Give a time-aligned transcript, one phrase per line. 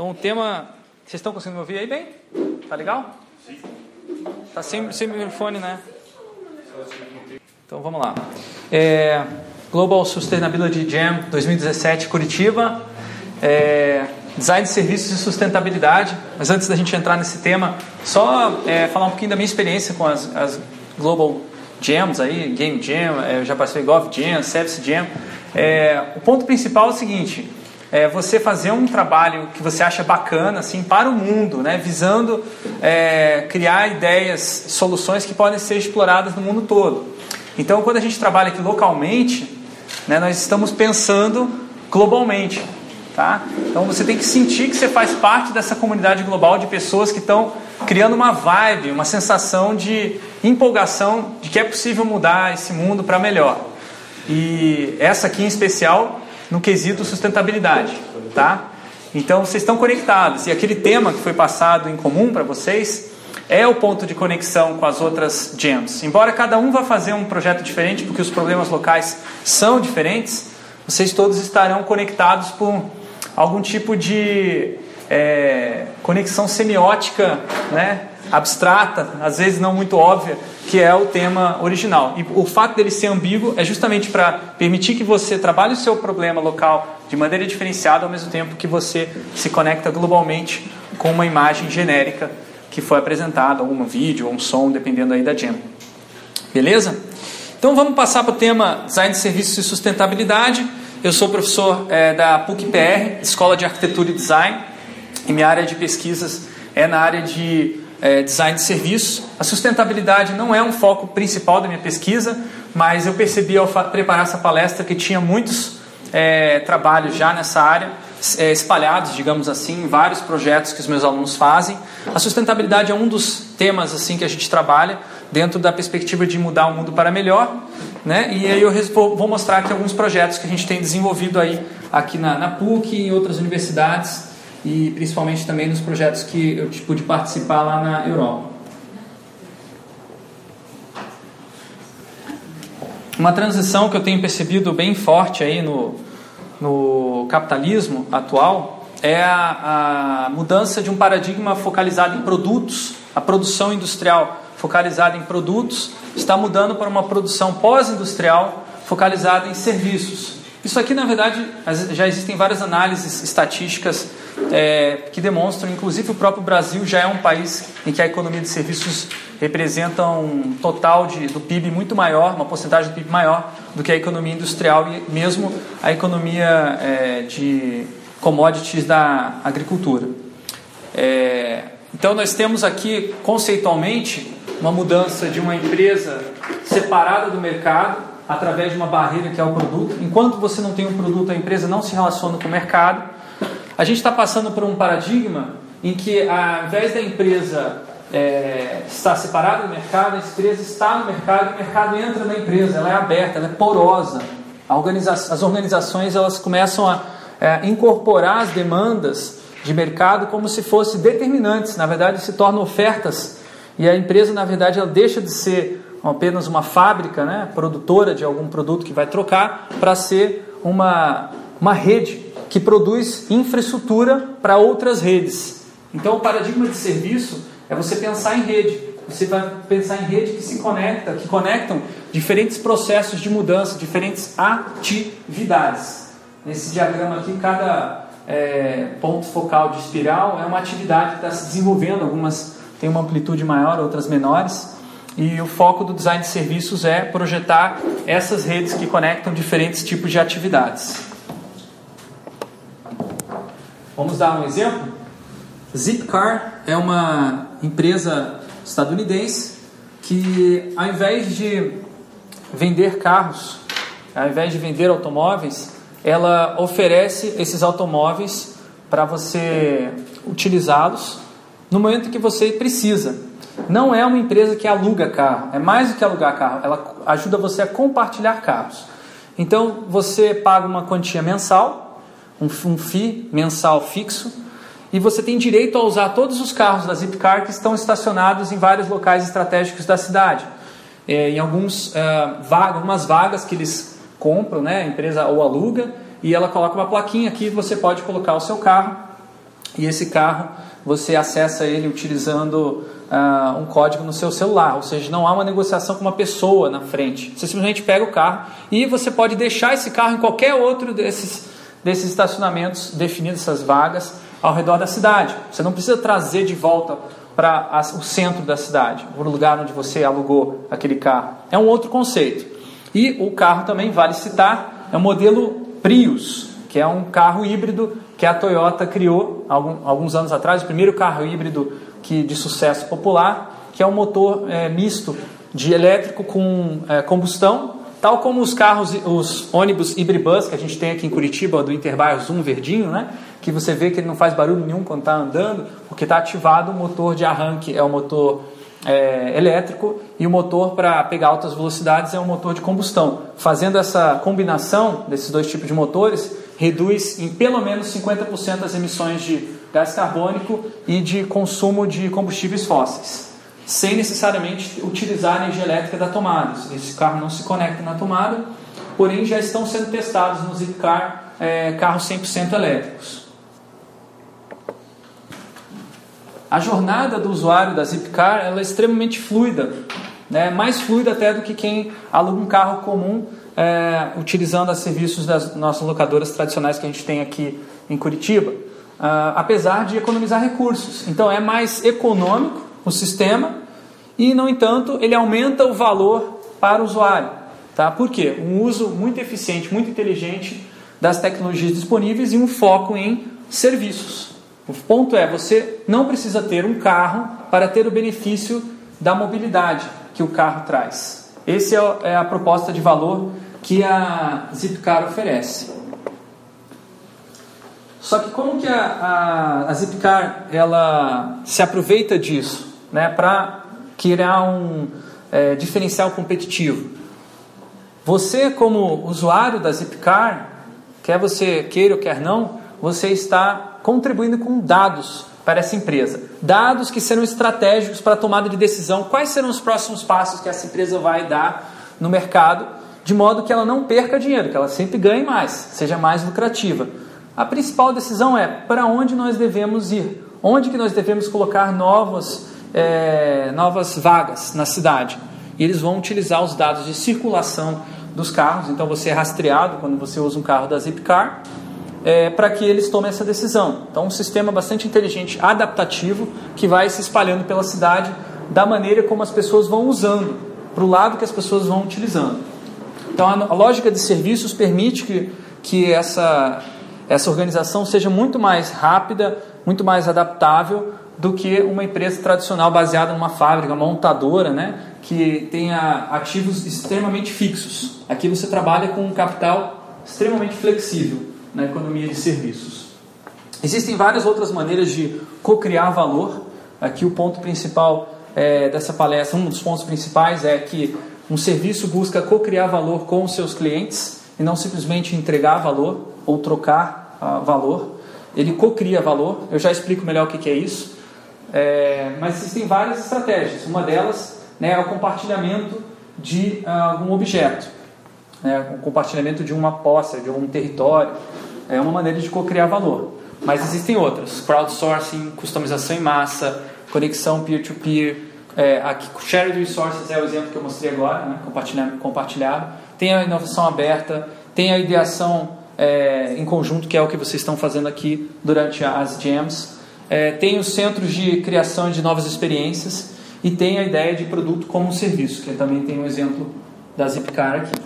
[0.00, 0.70] Então o tema.
[1.04, 2.06] Vocês estão conseguindo me ouvir aí bem?
[2.66, 3.16] Tá legal?
[3.46, 3.58] Sim.
[4.54, 5.78] Tá sem, sem microfone, né?
[7.66, 8.14] Então vamos lá.
[8.72, 9.22] É,
[9.70, 12.80] Global Sustainability Jam 2017 Curitiba.
[13.42, 14.06] É,
[14.38, 16.16] design de serviços e sustentabilidade.
[16.38, 19.92] Mas antes da gente entrar nesse tema, só é, falar um pouquinho da minha experiência
[19.92, 20.58] com as, as
[20.98, 21.42] Global
[21.78, 25.06] Jams aí, Game Jam, é, eu já passei Gov Jam, Service Jam.
[25.54, 27.59] É, o ponto principal é o seguinte:
[27.92, 32.44] é você fazer um trabalho que você acha bacana assim para o mundo, né, visando
[32.80, 37.06] é, criar ideias, soluções que podem ser exploradas no mundo todo.
[37.58, 39.58] Então, quando a gente trabalha aqui localmente,
[40.06, 41.50] né, nós estamos pensando
[41.90, 42.64] globalmente,
[43.14, 43.42] tá?
[43.68, 47.18] Então, você tem que sentir que você faz parte dessa comunidade global de pessoas que
[47.18, 47.52] estão
[47.86, 53.18] criando uma vibe, uma sensação de empolgação de que é possível mudar esse mundo para
[53.18, 53.60] melhor.
[54.28, 56.19] E essa aqui em especial
[56.50, 57.96] no quesito sustentabilidade,
[58.34, 58.70] tá?
[59.14, 63.10] Então vocês estão conectados e aquele tema que foi passado em comum para vocês
[63.48, 66.04] é o ponto de conexão com as outras gems.
[66.04, 70.50] Embora cada um vá fazer um projeto diferente, porque os problemas locais são diferentes,
[70.86, 72.84] vocês todos estarão conectados por
[73.34, 74.76] algum tipo de
[75.08, 77.40] é, conexão semiótica,
[77.72, 80.38] né, abstrata, às vezes não muito óbvia,
[80.70, 82.14] que é o tema original.
[82.16, 85.96] E o fato dele ser ambíguo é justamente para permitir que você trabalhe o seu
[85.96, 91.26] problema local de maneira diferenciada, ao mesmo tempo que você se conecta globalmente com uma
[91.26, 92.30] imagem genérica
[92.70, 95.56] que foi apresentada, ou um vídeo, ou um som, dependendo aí da gem.
[96.54, 96.96] Beleza?
[97.58, 100.64] Então vamos passar para o tema Design de Serviços e Sustentabilidade.
[101.02, 104.56] Eu sou professor é, da PUC-PR, Escola de Arquitetura e Design,
[105.26, 106.42] e minha área de pesquisas
[106.76, 109.28] é na área de é, design de serviço.
[109.38, 112.38] A sustentabilidade não é um foco principal da minha pesquisa,
[112.74, 115.78] mas eu percebi ao preparar essa palestra que tinha muitos
[116.12, 117.90] é, trabalhos já nessa área,
[118.38, 121.78] é, espalhados, digamos assim, em vários projetos que os meus alunos fazem.
[122.14, 124.98] A sustentabilidade é um dos temas assim que a gente trabalha
[125.32, 127.64] dentro da perspectiva de mudar o mundo para melhor.
[128.04, 128.30] Né?
[128.32, 132.16] E aí eu vou mostrar aqui alguns projetos que a gente tem desenvolvido aí aqui
[132.16, 134.29] na, na PUC e em outras universidades
[134.64, 138.50] e principalmente também nos projetos que eu pude participar lá na Europa.
[143.18, 145.94] Uma transição que eu tenho percebido bem forte aí no,
[146.60, 153.72] no capitalismo atual é a, a mudança de um paradigma focalizado em produtos, a produção
[153.72, 160.34] industrial focalizada em produtos está mudando para uma produção pós-industrial focalizada em serviços.
[160.64, 161.46] Isso aqui, na verdade,
[161.92, 164.08] já existem várias análises estatísticas
[164.52, 168.40] é, que demonstram, inclusive o próprio Brasil já é um país em que a economia
[168.40, 169.08] de serviços
[169.40, 173.90] representa um total de, do PIB muito maior, uma porcentagem do PIB maior do que
[173.90, 175.52] a economia industrial e mesmo
[175.82, 177.86] a economia é, de
[178.20, 180.08] commodities da agricultura.
[180.94, 181.64] É,
[181.94, 186.22] então nós temos aqui conceitualmente uma mudança de uma empresa
[186.64, 189.96] separada do mercado através de uma barreira que é o produto.
[190.00, 193.10] Enquanto você não tem um produto, a empresa não se relaciona com o mercado.
[193.80, 197.80] A gente está passando por um paradigma em que, ao invés da empresa
[198.12, 202.34] é, estar separada do mercado, a empresa está no mercado e o mercado entra na
[202.34, 204.20] empresa, ela é aberta, ela é porosa.
[204.68, 207.00] Organiza as organizações elas começam a
[207.40, 213.38] é, incorporar as demandas de mercado como se fossem determinantes, na verdade se tornam ofertas.
[213.78, 218.24] E a empresa na verdade ela deixa de ser apenas uma fábrica, né, produtora de
[218.24, 225.00] algum produto que vai trocar, para ser uma, uma rede que produz infraestrutura para outras
[225.00, 225.62] redes.
[225.94, 228.78] Então, o paradigma de serviço é você pensar em rede.
[229.08, 231.80] Você vai pensar em rede que se conecta, que conectam
[232.12, 236.10] diferentes processos de mudança, diferentes atividades.
[236.44, 241.46] Nesse diagrama aqui, cada é, ponto focal de espiral é uma atividade que está se
[241.46, 242.02] desenvolvendo.
[242.02, 244.74] Algumas têm uma amplitude maior, outras menores.
[245.16, 250.10] E o foco do design de serviços é projetar essas redes que conectam diferentes tipos
[250.10, 251.09] de atividades.
[254.00, 254.94] Vamos dar um exemplo?
[255.76, 259.58] Zipcar é uma empresa estadunidense
[260.00, 261.74] que, ao invés de
[262.50, 263.58] vender carros,
[264.14, 268.54] ao invés de vender automóveis, ela oferece esses automóveis
[268.88, 269.92] para você
[270.26, 271.18] utilizá-los
[271.70, 273.16] no momento que você precisa
[273.68, 277.36] não é uma empresa que aluga carro, é mais do que alugar carro, ela ajuda
[277.36, 278.82] você a compartilhar carros.
[279.36, 281.89] Então você paga uma quantia mensal,
[282.40, 282.76] um, um
[283.32, 284.32] mensal fixo,
[284.92, 288.58] e você tem direito a usar todos os carros da Zipcar que estão estacionados em
[288.58, 290.44] vários locais estratégicos da cidade.
[291.06, 295.92] É, em alguns, uh, vaga, algumas vagas que eles compram, né, a empresa ou aluga,
[296.22, 298.96] e ela coloca uma plaquinha aqui, você pode colocar o seu carro
[299.78, 300.48] e esse carro
[300.84, 305.44] você acessa ele utilizando uh, um código no seu celular, ou seja, não há uma
[305.44, 307.32] negociação com uma pessoa na frente.
[307.36, 311.49] Você simplesmente pega o carro e você pode deixar esse carro em qualquer outro desses,
[311.82, 315.34] desses estacionamentos definidos, essas vagas, ao redor da cidade.
[315.50, 316.96] Você não precisa trazer de volta
[317.36, 321.36] para o centro da cidade, o lugar onde você alugou aquele carro.
[321.50, 322.44] É um outro conceito.
[322.94, 327.96] E o carro também, vale citar, é o modelo Prius, que é um carro híbrido
[328.18, 331.72] que a Toyota criou alguns anos atrás, o primeiro carro híbrido
[332.02, 335.16] que, de sucesso popular, que é um motor é, misto
[335.54, 340.78] de elétrico com é, combustão, tal como os carros, os ônibus Ibribus que a gente
[340.78, 343.08] tem aqui em Curitiba, do Interbairros 1 verdinho, né?
[343.40, 346.70] que você vê que ele não faz barulho nenhum quando está andando, porque está ativado
[346.70, 348.42] o motor de arranque, é o motor
[348.84, 353.22] é, elétrico, e o motor para pegar altas velocidades é um motor de combustão.
[353.36, 359.22] Fazendo essa combinação desses dois tipos de motores, reduz em pelo menos 50% as emissões
[359.22, 363.29] de gás carbônico e de consumo de combustíveis fósseis,
[363.70, 366.58] sem necessariamente utilizar a energia elétrica da tomada.
[366.74, 368.40] Esse carro não se conecta na tomada,
[368.96, 373.28] porém já estão sendo testados no Zipcar é, carros 100% elétricos.
[376.50, 379.72] A jornada do usuário da Zipcar ela é extremamente fluida,
[380.28, 380.50] né?
[380.50, 383.26] mais fluida até do que quem aluga um carro comum
[383.56, 387.56] é, utilizando os serviços das nossas locadoras tradicionais que a gente tem aqui
[387.88, 391.06] em Curitiba, uh, apesar de economizar recursos.
[391.06, 393.59] Então é mais econômico o sistema
[394.20, 397.30] e, no entanto, ele aumenta o valor para o usuário.
[397.74, 397.90] Tá?
[397.90, 398.36] Por quê?
[398.38, 400.62] Um uso muito eficiente, muito inteligente
[401.00, 404.32] das tecnologias disponíveis e um foco em serviços.
[404.68, 408.62] O ponto é, você não precisa ter um carro para ter o benefício
[409.00, 411.32] da mobilidade que o carro traz.
[411.46, 413.32] Essa é, é a proposta de valor
[413.62, 415.72] que a Zipcar oferece.
[418.02, 423.59] Só que como que a, a, a Zipcar ela se aproveita disso, né, para
[424.00, 424.88] criar um
[425.30, 426.90] é, diferencial competitivo?
[428.04, 430.48] Você como usuário da Zipcar,
[431.02, 436.22] quer você queira ou quer não, você está contribuindo com dados para essa empresa.
[436.40, 439.04] Dados que serão estratégicos para a tomada de decisão.
[439.04, 441.70] Quais serão os próximos passos que essa empresa vai dar
[442.00, 442.66] no mercado
[443.04, 446.86] de modo que ela não perca dinheiro, que ela sempre ganhe mais, seja mais lucrativa.
[447.36, 452.49] A principal decisão é para onde nós devemos ir, onde que nós devemos colocar novas,
[452.72, 455.18] é, novas vagas na cidade.
[455.58, 457.82] E eles vão utilizar os dados de circulação
[458.14, 461.42] dos carros, então você é rastreado quando você usa um carro da Zipcar,
[462.04, 463.82] é, para que eles tomem essa decisão.
[463.90, 468.10] Então, um sistema bastante inteligente, adaptativo, que vai se espalhando pela cidade
[468.50, 470.36] da maneira como as pessoas vão usando,
[470.74, 472.38] para o lado que as pessoas vão utilizando.
[473.12, 475.32] Então, a, lógica de serviços permite que,
[475.62, 476.62] que essa,
[477.08, 483.12] essa organização seja muito mais rápida, muito mais adaptável do que uma empresa tradicional baseada
[483.12, 488.00] numa fábrica, montadora, né, que tenha ativos extremamente fixos.
[488.08, 491.20] Aqui você trabalha com um capital extremamente flexível
[491.54, 492.86] na economia de serviços.
[493.62, 496.46] Existem várias outras maneiras de co-criar valor.
[496.80, 500.96] Aqui o ponto principal é, dessa palestra, um dos pontos principais é que
[501.30, 506.38] um serviço busca co-criar valor com os seus clientes e não simplesmente entregar valor ou
[506.38, 507.96] trocar uh, valor.
[508.34, 509.40] Ele co-cria valor.
[509.52, 510.99] Eu já explico melhor o que, que é isso.
[511.52, 513.66] É, mas existem várias estratégias.
[513.66, 515.82] Uma delas né, é o compartilhamento
[516.18, 517.68] de uh, algum objeto,
[518.42, 521.12] né, o compartilhamento de uma posse, de um território.
[521.68, 523.14] É uma maneira de co-criar valor.
[523.42, 528.14] Mas existem outras: crowdsourcing, customização em massa, conexão peer-to-peer.
[528.14, 531.38] -peer, é, aqui, Shared Resources é o exemplo que eu mostrei agora, né?
[531.44, 532.72] compartilhado, compartilhado.
[532.98, 537.40] Tem a inovação aberta, tem a ideação é, em conjunto, que é o que vocês
[537.40, 539.79] estão fazendo aqui durante as jams.
[540.10, 543.12] É, tem os centros de criação de novas experiências
[543.44, 546.52] e tem a ideia de produto como um serviço, que também tem um exemplo
[546.96, 547.80] da Zipcar aqui.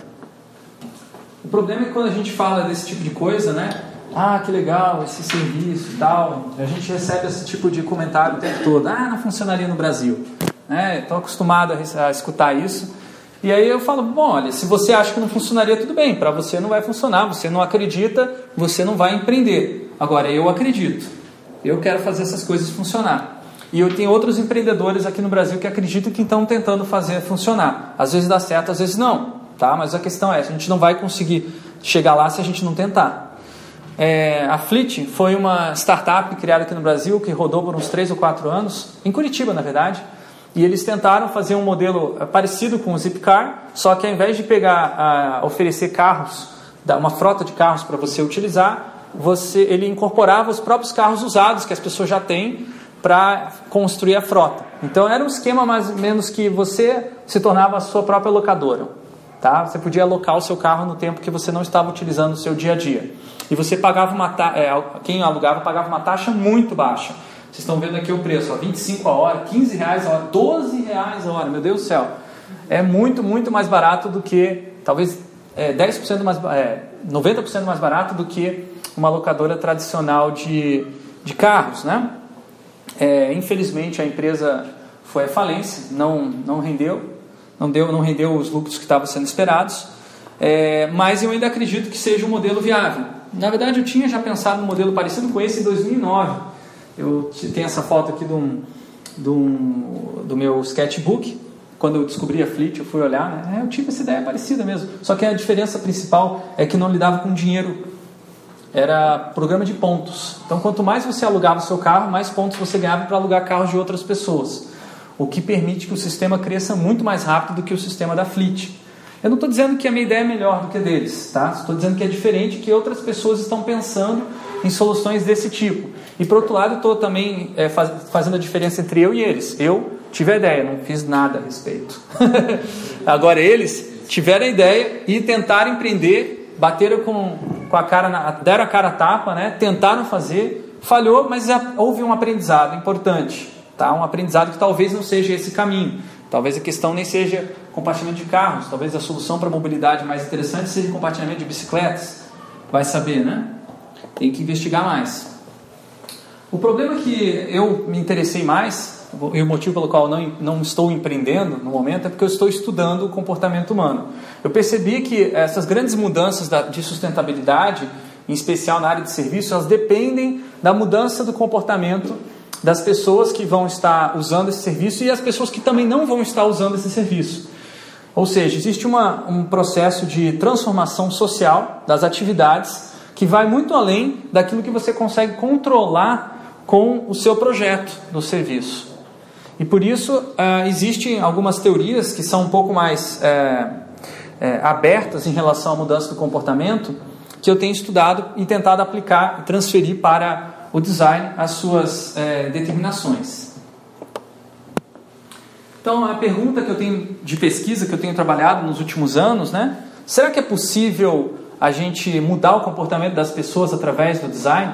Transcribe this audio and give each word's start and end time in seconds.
O 1.43 1.47
problema 1.47 1.83
é 1.83 1.85
que 1.85 1.91
quando 1.91 2.07
a 2.07 2.11
gente 2.11 2.31
fala 2.31 2.63
desse 2.63 2.87
tipo 2.87 3.03
de 3.03 3.11
coisa, 3.11 3.53
né? 3.53 3.69
Ah, 4.15 4.41
que 4.43 4.51
legal 4.51 5.03
esse 5.03 5.21
serviço 5.21 5.91
e 5.93 5.97
tal. 5.97 6.49
A 6.57 6.65
gente 6.65 6.91
recebe 6.91 7.27
esse 7.27 7.45
tipo 7.45 7.69
de 7.69 7.83
comentário 7.83 8.37
o 8.37 8.39
tempo 8.39 8.63
todo. 8.63 8.87
Ah, 8.87 9.09
não 9.11 9.19
funcionaria 9.19 9.67
no 9.67 9.75
Brasil. 9.75 10.25
Né? 10.67 11.01
Estou 11.01 11.17
acostumado 11.17 11.73
a, 11.73 12.07
a 12.07 12.09
escutar 12.09 12.53
isso. 12.53 12.95
E 13.43 13.51
aí 13.51 13.69
eu 13.69 13.79
falo, 13.79 14.01
bom, 14.01 14.31
olha, 14.31 14.51
se 14.51 14.65
você 14.65 14.93
acha 14.93 15.13
que 15.13 15.19
não 15.19 15.29
funcionaria, 15.29 15.77
tudo 15.77 15.93
bem, 15.93 16.15
para 16.15 16.31
você 16.31 16.59
não 16.59 16.69
vai 16.69 16.81
funcionar, 16.81 17.27
você 17.27 17.47
não 17.47 17.61
acredita, 17.61 18.33
você 18.57 18.83
não 18.83 18.95
vai 18.95 19.13
empreender. 19.13 19.93
Agora, 19.99 20.31
eu 20.31 20.49
acredito, 20.49 21.05
eu 21.67 21.79
quero 21.79 21.99
fazer 21.99 22.23
essas 22.23 22.43
coisas 22.43 22.69
funcionar. 22.69 23.41
E 23.73 23.79
eu 23.79 23.93
tenho 23.93 24.09
outros 24.09 24.37
empreendedores 24.37 25.05
aqui 25.05 25.21
no 25.21 25.29
Brasil 25.29 25.59
que 25.59 25.67
acreditam 25.67 26.11
que 26.11 26.21
estão 26.21 26.45
tentando 26.45 26.85
fazer 26.85 27.21
funcionar. 27.21 27.95
Às 27.97 28.13
vezes 28.13 28.27
dá 28.27 28.39
certo, 28.39 28.71
às 28.71 28.79
vezes 28.79 28.95
não, 28.95 29.41
tá? 29.57 29.75
Mas 29.75 29.93
a 29.93 29.99
questão 29.99 30.31
é, 30.33 30.39
a 30.39 30.43
gente 30.43 30.69
não 30.69 30.77
vai 30.77 30.95
conseguir 30.95 31.53
chegar 31.81 32.15
lá 32.15 32.29
se 32.29 32.39
a 32.39 32.43
gente 32.43 32.63
não 32.63 32.73
tentar. 32.73 33.37
É, 33.97 34.45
a 34.45 34.57
Fleet 34.57 35.05
foi 35.07 35.35
uma 35.35 35.73
startup 35.73 36.35
criada 36.35 36.63
aqui 36.63 36.73
no 36.73 36.81
Brasil 36.81 37.19
que 37.19 37.31
rodou 37.31 37.63
por 37.63 37.75
uns 37.75 37.87
3 37.87 38.11
ou 38.11 38.17
4 38.17 38.49
anos, 38.49 38.89
em 39.05 39.11
Curitiba, 39.11 39.53
na 39.53 39.61
verdade, 39.61 40.01
e 40.55 40.63
eles 40.63 40.83
tentaram 40.83 41.29
fazer 41.29 41.55
um 41.55 41.61
modelo 41.61 42.15
eh, 42.19 42.25
parecido 42.25 42.79
com 42.79 42.93
o 42.93 42.97
Zipcar, 42.97 43.65
só 43.73 43.93
que 43.95 44.07
ao 44.07 44.13
invés 44.13 44.37
de 44.37 44.43
pegar, 44.43 45.41
uh, 45.41 45.45
oferecer 45.45 45.89
carros, 45.89 46.47
uma 46.97 47.09
frota 47.09 47.43
de 47.43 47.51
carros 47.51 47.83
para 47.83 47.97
você 47.97 48.21
utilizar, 48.21 48.94
você, 49.19 49.61
ele 49.61 49.87
incorporava 49.87 50.49
os 50.51 50.59
próprios 50.59 50.91
carros 50.91 51.23
usados 51.23 51.65
que 51.65 51.73
as 51.73 51.79
pessoas 51.79 52.09
já 52.09 52.19
têm 52.19 52.67
para 53.01 53.51
construir 53.69 54.15
a 54.15 54.21
frota. 54.21 54.63
Então 54.81 55.07
era 55.07 55.23
um 55.23 55.27
esquema 55.27 55.65
mais 55.65 55.89
ou 55.89 55.95
menos 55.95 56.29
que 56.29 56.49
você 56.49 57.11
se 57.25 57.39
tornava 57.39 57.77
a 57.77 57.79
sua 57.79 58.03
própria 58.03 58.31
locadora. 58.31 58.87
Tá? 59.39 59.65
Você 59.65 59.77
podia 59.77 60.03
alocar 60.03 60.35
o 60.35 60.41
seu 60.41 60.57
carro 60.57 60.85
no 60.85 60.95
tempo 60.95 61.21
que 61.21 61.29
você 61.29 61.51
não 61.51 61.61
estava 61.61 61.89
utilizando 61.89 62.31
no 62.31 62.37
seu 62.37 62.55
dia 62.55 62.73
a 62.73 62.75
dia. 62.75 63.13
E 63.49 63.55
você 63.55 63.77
pagava 63.77 64.15
uma 64.15 64.35
é, 64.55 64.83
quem 65.03 65.21
alugava 65.21 65.61
pagava 65.61 65.87
uma 65.87 65.99
taxa 65.99 66.31
muito 66.31 66.73
baixa. 66.73 67.13
Vocês 67.51 67.59
estão 67.59 67.79
vendo 67.79 67.95
aqui 67.95 68.11
o 68.11 68.19
preço, 68.19 68.51
ó, 68.51 68.55
25 68.55 69.07
a 69.07 69.11
hora, 69.11 69.39
15 69.41 69.77
reais 69.77 70.05
a 70.07 70.09
hora, 70.09 70.23
12 70.31 70.81
reais 70.81 71.27
a 71.27 71.31
hora, 71.31 71.49
meu 71.49 71.61
Deus 71.61 71.81
do 71.81 71.87
céu. 71.87 72.07
É 72.69 72.81
muito, 72.81 73.23
muito 73.23 73.51
mais 73.51 73.67
barato 73.67 74.09
do 74.09 74.21
que, 74.21 74.73
talvez 74.83 75.19
é, 75.55 75.73
10% 75.73 76.23
mais, 76.23 76.43
é, 76.45 76.83
90% 77.07 77.63
mais 77.63 77.79
barato 77.79 78.13
do 78.15 78.25
que 78.25 78.74
uma 78.97 79.09
locadora 79.09 79.57
tradicional 79.57 80.31
de, 80.31 80.85
de 81.23 81.33
carros, 81.33 81.83
né? 81.83 82.11
É, 82.99 83.33
infelizmente 83.33 84.01
a 84.01 84.05
empresa 84.05 84.65
foi 85.03 85.25
à 85.25 85.27
falência, 85.27 85.85
não, 85.91 86.25
não 86.25 86.59
rendeu, 86.59 87.01
não 87.59 87.69
deu, 87.69 87.91
não 87.91 87.99
rendeu 87.99 88.35
os 88.35 88.49
lucros 88.49 88.75
que 88.75 88.83
estavam 88.83 89.05
sendo 89.05 89.25
esperados, 89.25 89.87
é, 90.39 90.87
mas 90.87 91.23
eu 91.23 91.31
ainda 91.31 91.47
acredito 91.47 91.89
que 91.89 91.97
seja 91.97 92.25
um 92.25 92.29
modelo 92.29 92.61
viável. 92.61 93.05
Na 93.33 93.49
verdade, 93.49 93.79
eu 93.79 93.85
tinha 93.85 94.07
já 94.07 94.19
pensado 94.19 94.61
num 94.61 94.67
modelo 94.67 94.93
parecido 94.93 95.29
com 95.29 95.41
esse 95.41 95.59
em 95.59 95.63
2009. 95.63 96.41
Eu 96.97 97.31
tenho 97.53 97.65
essa 97.65 97.81
foto 97.81 98.13
aqui 98.13 98.23
do, 98.23 98.63
do, 99.17 100.23
do 100.23 100.37
meu 100.37 100.61
sketchbook. 100.61 101.41
Quando 101.77 101.97
eu 101.97 102.05
descobri 102.05 102.41
a 102.41 102.47
Fleet, 102.47 102.79
eu 102.79 102.85
fui 102.85 103.01
olhar, 103.01 103.29
né? 103.29 103.57
É, 103.59 103.63
eu 103.63 103.67
tive 103.67 103.89
essa 103.89 104.03
ideia 104.03 104.21
parecida 104.21 104.63
mesmo. 104.63 104.89
Só 105.01 105.15
que 105.15 105.25
a 105.25 105.33
diferença 105.33 105.79
principal 105.79 106.53
é 106.57 106.65
que 106.65 106.77
não 106.77 106.89
lidava 106.89 107.19
com 107.19 107.33
dinheiro 107.33 107.94
era 108.75 109.17
programa 109.17 109.63
de 109.63 109.73
pontos. 109.73 110.35
Então, 110.45 110.59
quanto 110.59 110.83
mais 110.83 111.05
você 111.05 111.25
alugava 111.25 111.59
o 111.59 111.63
seu 111.63 111.77
carro, 111.77 112.11
mais 112.11 112.29
pontos 112.29 112.57
você 112.57 112.77
ganhava 112.77 113.05
para 113.05 113.15
alugar 113.15 113.45
carros 113.45 113.69
de 113.69 113.77
outras 113.77 114.03
pessoas. 114.03 114.67
O 115.17 115.25
que 115.25 115.39
permite 115.41 115.87
que 115.87 115.93
o 115.93 115.97
sistema 115.97 116.37
cresça 116.37 116.75
muito 116.75 117.03
mais 117.03 117.23
rápido 117.23 117.57
do 117.57 117.63
que 117.63 117.73
o 117.73 117.77
sistema 117.77 118.15
da 118.15 118.25
Fleet. 118.25 118.69
Eu 119.23 119.29
não 119.29 119.35
estou 119.35 119.47
dizendo 119.49 119.77
que 119.77 119.87
a 119.87 119.91
minha 119.91 120.05
ideia 120.05 120.19
é 120.19 120.23
melhor 120.25 120.63
do 120.63 120.67
que 120.67 120.77
a 120.77 120.81
deles, 120.81 121.31
tá? 121.33 121.53
Estou 121.57 121.73
dizendo 121.73 121.95
que 121.95 122.03
é 122.03 122.07
diferente, 122.07 122.57
que 122.57 122.71
outras 122.71 122.99
pessoas 122.99 123.39
estão 123.39 123.63
pensando 123.63 124.23
em 124.63 124.69
soluções 124.69 125.23
desse 125.23 125.49
tipo. 125.49 125.89
E 126.19 126.25
por 126.25 126.37
outro 126.37 126.53
lado, 126.53 126.75
estou 126.75 126.97
também 126.97 127.51
é, 127.55 127.69
faz, 127.69 127.89
fazendo 128.11 128.35
a 128.35 128.39
diferença 128.39 128.81
entre 128.81 128.99
eu 128.99 129.13
e 129.13 129.23
eles. 129.23 129.57
Eu 129.57 129.91
tive 130.11 130.33
a 130.33 130.35
ideia, 130.35 130.63
não 130.63 130.79
fiz 130.79 131.07
nada 131.07 131.39
a 131.39 131.41
respeito. 131.41 131.99
Agora 133.07 133.39
eles 133.39 133.95
tiveram 134.07 134.45
a 134.45 134.49
ideia 134.49 135.03
e 135.07 135.21
tentaram 135.21 135.73
empreender, 135.73 136.53
bateram 136.57 136.99
com 136.99 137.37
com 137.75 137.79
a 137.79 137.83
cara 137.83 138.07
na, 138.07 138.31
deram 138.31 138.63
a 138.63 138.67
cara 138.67 138.87
a 138.87 138.91
tapa, 138.91 139.35
né? 139.35 139.51
Tentaram 139.59 140.05
fazer, 140.05 140.79
falhou, 140.81 141.27
mas 141.29 141.47
houve 141.75 142.01
um 142.01 142.13
aprendizado 142.13 142.77
importante, 142.77 143.51
tá? 143.77 143.93
Um 143.93 144.01
aprendizado 144.01 144.53
que 144.53 144.57
talvez 144.57 144.93
não 144.93 145.03
seja 145.03 145.33
esse 145.33 145.51
caminho. 145.51 146.01
Talvez 146.31 146.55
a 146.55 146.61
questão 146.61 146.93
nem 146.93 147.03
seja 147.03 147.53
compartilhamento 147.73 148.23
de 148.23 148.29
carros, 148.29 148.67
talvez 148.69 148.95
a 148.95 148.99
solução 149.01 149.37
para 149.37 149.49
a 149.49 149.51
mobilidade 149.51 150.05
mais 150.05 150.25
interessante 150.25 150.69
seja 150.69 150.89
compartilhamento 150.89 151.39
de 151.39 151.45
bicicletas. 151.45 152.23
Vai 152.71 152.85
saber, 152.85 153.25
né? 153.25 153.45
Tem 154.15 154.31
que 154.31 154.41
investigar 154.41 154.85
mais. 154.85 155.35
O 156.49 156.57
problema 156.57 156.95
que 156.95 157.45
eu 157.49 157.85
me 157.89 157.99
interessei 157.99 158.43
mais 158.43 158.94
e 159.33 159.41
o 159.41 159.45
motivo 159.45 159.73
pelo 159.73 159.87
qual 159.87 160.07
não, 160.07 160.31
não 160.39 160.61
estou 160.61 160.91
empreendendo 160.91 161.57
no 161.57 161.69
momento 161.69 162.07
é 162.07 162.09
porque 162.09 162.23
eu 162.23 162.27
estou 162.27 162.47
estudando 162.47 163.05
o 163.05 163.09
comportamento 163.09 163.71
humano. 163.71 164.07
Eu 164.43 164.49
percebi 164.49 165.01
que 165.01 165.31
essas 165.33 165.65
grandes 165.65 165.95
mudanças 165.95 166.47
da, 166.47 166.61
de 166.63 166.83
sustentabilidade, 166.83 167.87
em 168.27 168.33
especial 168.33 168.79
na 168.79 168.89
área 168.89 169.03
de 169.03 169.11
serviço, 169.11 169.53
elas 169.53 169.65
dependem 169.65 170.43
da 170.61 170.73
mudança 170.73 171.23
do 171.23 171.33
comportamento 171.33 172.13
das 172.63 172.81
pessoas 172.81 173.31
que 173.31 173.45
vão 173.45 173.67
estar 173.67 174.17
usando 174.17 174.49
esse 174.49 174.63
serviço 174.63 175.03
e 175.03 175.11
as 175.11 175.21
pessoas 175.21 175.49
que 175.49 175.59
também 175.59 175.85
não 175.85 176.05
vão 176.07 176.21
estar 176.21 176.45
usando 176.45 176.75
esse 176.75 176.89
serviço. 176.89 177.49
Ou 178.15 178.25
seja, 178.25 178.57
existe 178.57 178.87
uma, 178.87 179.25
um 179.27 179.43
processo 179.43 180.05
de 180.05 180.33
transformação 180.33 181.11
social 181.11 181.83
das 181.85 182.03
atividades 182.03 182.93
que 183.13 183.25
vai 183.25 183.47
muito 183.47 183.73
além 183.73 184.23
daquilo 184.31 184.63
que 184.63 184.71
você 184.71 184.91
consegue 184.91 185.33
controlar 185.33 186.63
com 186.65 187.05
o 187.07 187.13
seu 187.13 187.35
projeto 187.35 187.91
do 188.11 188.21
serviço. 188.21 188.94
E 189.59 189.65
por 189.65 189.83
isso 189.83 190.17
uh, 190.17 190.67
existem 190.67 191.19
algumas 191.19 191.59
teorias 191.59 192.13
que 192.13 192.23
são 192.23 192.43
um 192.43 192.49
pouco 192.49 192.73
mais 192.73 193.21
é, 193.23 193.67
é, 194.39 194.59
abertas 194.61 195.25
em 195.25 195.31
relação 195.31 195.73
à 195.73 195.75
mudança 195.75 196.09
do 196.09 196.15
comportamento, 196.15 196.95
que 197.41 197.49
eu 197.49 197.55
tenho 197.55 197.71
estudado 197.71 198.25
e 198.35 198.45
tentado 198.45 198.81
aplicar 198.81 199.39
e 199.39 199.43
transferir 199.43 200.01
para 200.01 200.67
o 200.73 200.81
design 200.81 201.31
as 201.37 201.51
suas 201.51 202.17
é, 202.17 202.49
determinações. 202.49 203.53
Então, 205.79 206.03
a 206.03 206.15
pergunta 206.15 206.63
que 206.63 206.71
eu 206.71 206.75
tenho 206.75 207.15
de 207.23 207.37
pesquisa 207.37 207.85
que 207.85 207.93
eu 207.93 207.97
tenho 207.99 208.15
trabalhado 208.15 208.65
nos 208.65 208.79
últimos 208.79 209.15
anos, 209.15 209.51
né? 209.51 209.77
Será 210.05 210.31
que 210.31 210.39
é 210.39 210.41
possível 210.41 211.35
a 211.61 211.71
gente 211.71 212.19
mudar 212.19 212.55
o 212.55 212.61
comportamento 212.61 213.13
das 213.13 213.31
pessoas 213.31 213.71
através 213.71 214.19
do 214.19 214.27
design? 214.27 214.73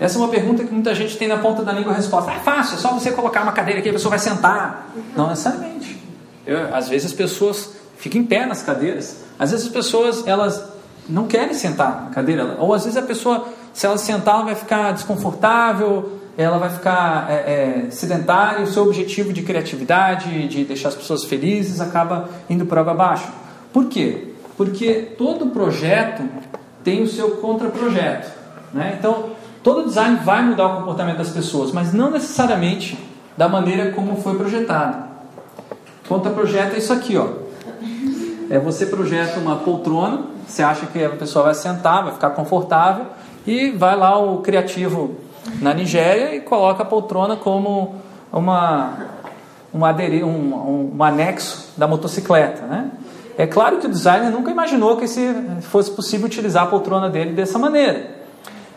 Essa 0.00 0.16
é 0.16 0.22
uma 0.22 0.28
pergunta 0.28 0.64
que 0.64 0.72
muita 0.72 0.94
gente 0.94 1.18
tem 1.18 1.28
na 1.28 1.36
ponta 1.36 1.62
da 1.62 1.72
língua 1.72 1.92
a 1.92 1.96
resposta. 1.96 2.30
É 2.30 2.38
fácil, 2.38 2.76
é 2.76 2.78
só 2.78 2.88
você 2.94 3.12
colocar 3.12 3.42
uma 3.42 3.52
cadeira 3.52 3.80
aqui 3.80 3.88
e 3.88 3.90
a 3.90 3.92
pessoa 3.92 4.08
vai 4.08 4.18
sentar. 4.18 4.90
Não 5.14 5.28
necessariamente. 5.28 6.02
Eu, 6.46 6.74
às 6.74 6.88
vezes 6.88 7.08
as 7.08 7.12
pessoas 7.12 7.74
ficam 7.98 8.22
em 8.22 8.24
pé 8.24 8.46
nas 8.46 8.62
cadeiras. 8.62 9.18
Às 9.38 9.50
vezes 9.50 9.66
as 9.66 9.72
pessoas 9.72 10.26
elas 10.26 10.64
não 11.06 11.26
querem 11.26 11.52
sentar 11.52 12.04
na 12.04 12.10
cadeira. 12.10 12.56
Ou 12.58 12.72
às 12.72 12.84
vezes 12.84 12.96
a 12.96 13.02
pessoa, 13.02 13.46
se 13.74 13.84
ela 13.84 13.98
sentar, 13.98 14.36
ela 14.36 14.44
vai 14.44 14.54
ficar 14.54 14.92
desconfortável, 14.92 16.18
ela 16.38 16.56
vai 16.56 16.70
ficar 16.70 17.26
é, 17.30 17.34
é, 17.34 17.90
sedentária. 17.90 18.64
O 18.64 18.66
seu 18.66 18.84
objetivo 18.84 19.34
de 19.34 19.42
criatividade, 19.42 20.48
de 20.48 20.64
deixar 20.64 20.88
as 20.88 20.94
pessoas 20.94 21.24
felizes, 21.24 21.78
acaba 21.78 22.30
indo 22.48 22.64
por 22.64 22.78
água 22.78 22.92
abaixo. 22.92 23.28
Por 23.70 23.84
quê? 23.84 24.28
Porque 24.56 25.14
todo 25.18 25.48
projeto 25.48 26.22
tem 26.82 27.02
o 27.02 27.06
seu 27.06 27.32
contraprojeto. 27.32 28.30
Né? 28.72 28.96
Então, 28.98 29.30
Todo 29.62 29.84
design 29.84 30.16
vai 30.24 30.42
mudar 30.42 30.66
o 30.66 30.76
comportamento 30.78 31.18
das 31.18 31.30
pessoas, 31.30 31.70
mas 31.70 31.92
não 31.92 32.10
necessariamente 32.10 32.98
da 33.36 33.48
maneira 33.48 33.92
como 33.92 34.16
foi 34.16 34.36
projetado. 34.36 35.04
Conta 36.08 36.30
projeto 36.30 36.74
é 36.74 36.78
isso 36.78 36.92
aqui, 36.92 37.16
ó. 37.16 37.28
É 38.48 38.58
você 38.58 38.86
projeta 38.86 39.38
uma 39.38 39.56
poltrona, 39.56 40.22
você 40.46 40.62
acha 40.62 40.86
que 40.86 41.04
a 41.04 41.10
pessoa 41.10 41.44
vai 41.44 41.54
sentar, 41.54 42.02
vai 42.02 42.12
ficar 42.12 42.30
confortável 42.30 43.06
e 43.46 43.70
vai 43.70 43.96
lá 43.96 44.18
o 44.18 44.38
criativo 44.38 45.14
na 45.60 45.72
Nigéria 45.72 46.34
e 46.34 46.40
coloca 46.40 46.82
a 46.82 46.86
poltrona 46.86 47.36
como 47.36 47.96
uma 48.32 48.92
um, 49.72 49.78
um, 49.78 50.92
um 50.96 51.04
anexo 51.04 51.68
da 51.76 51.86
motocicleta, 51.86 52.62
né? 52.62 52.90
É 53.38 53.46
claro 53.46 53.78
que 53.78 53.86
o 53.86 53.90
designer 53.90 54.30
nunca 54.30 54.50
imaginou 54.50 54.96
que 54.96 55.06
fosse 55.62 55.90
possível 55.92 56.26
utilizar 56.26 56.64
a 56.64 56.66
poltrona 56.66 57.08
dele 57.08 57.32
dessa 57.32 57.58
maneira, 57.58 58.10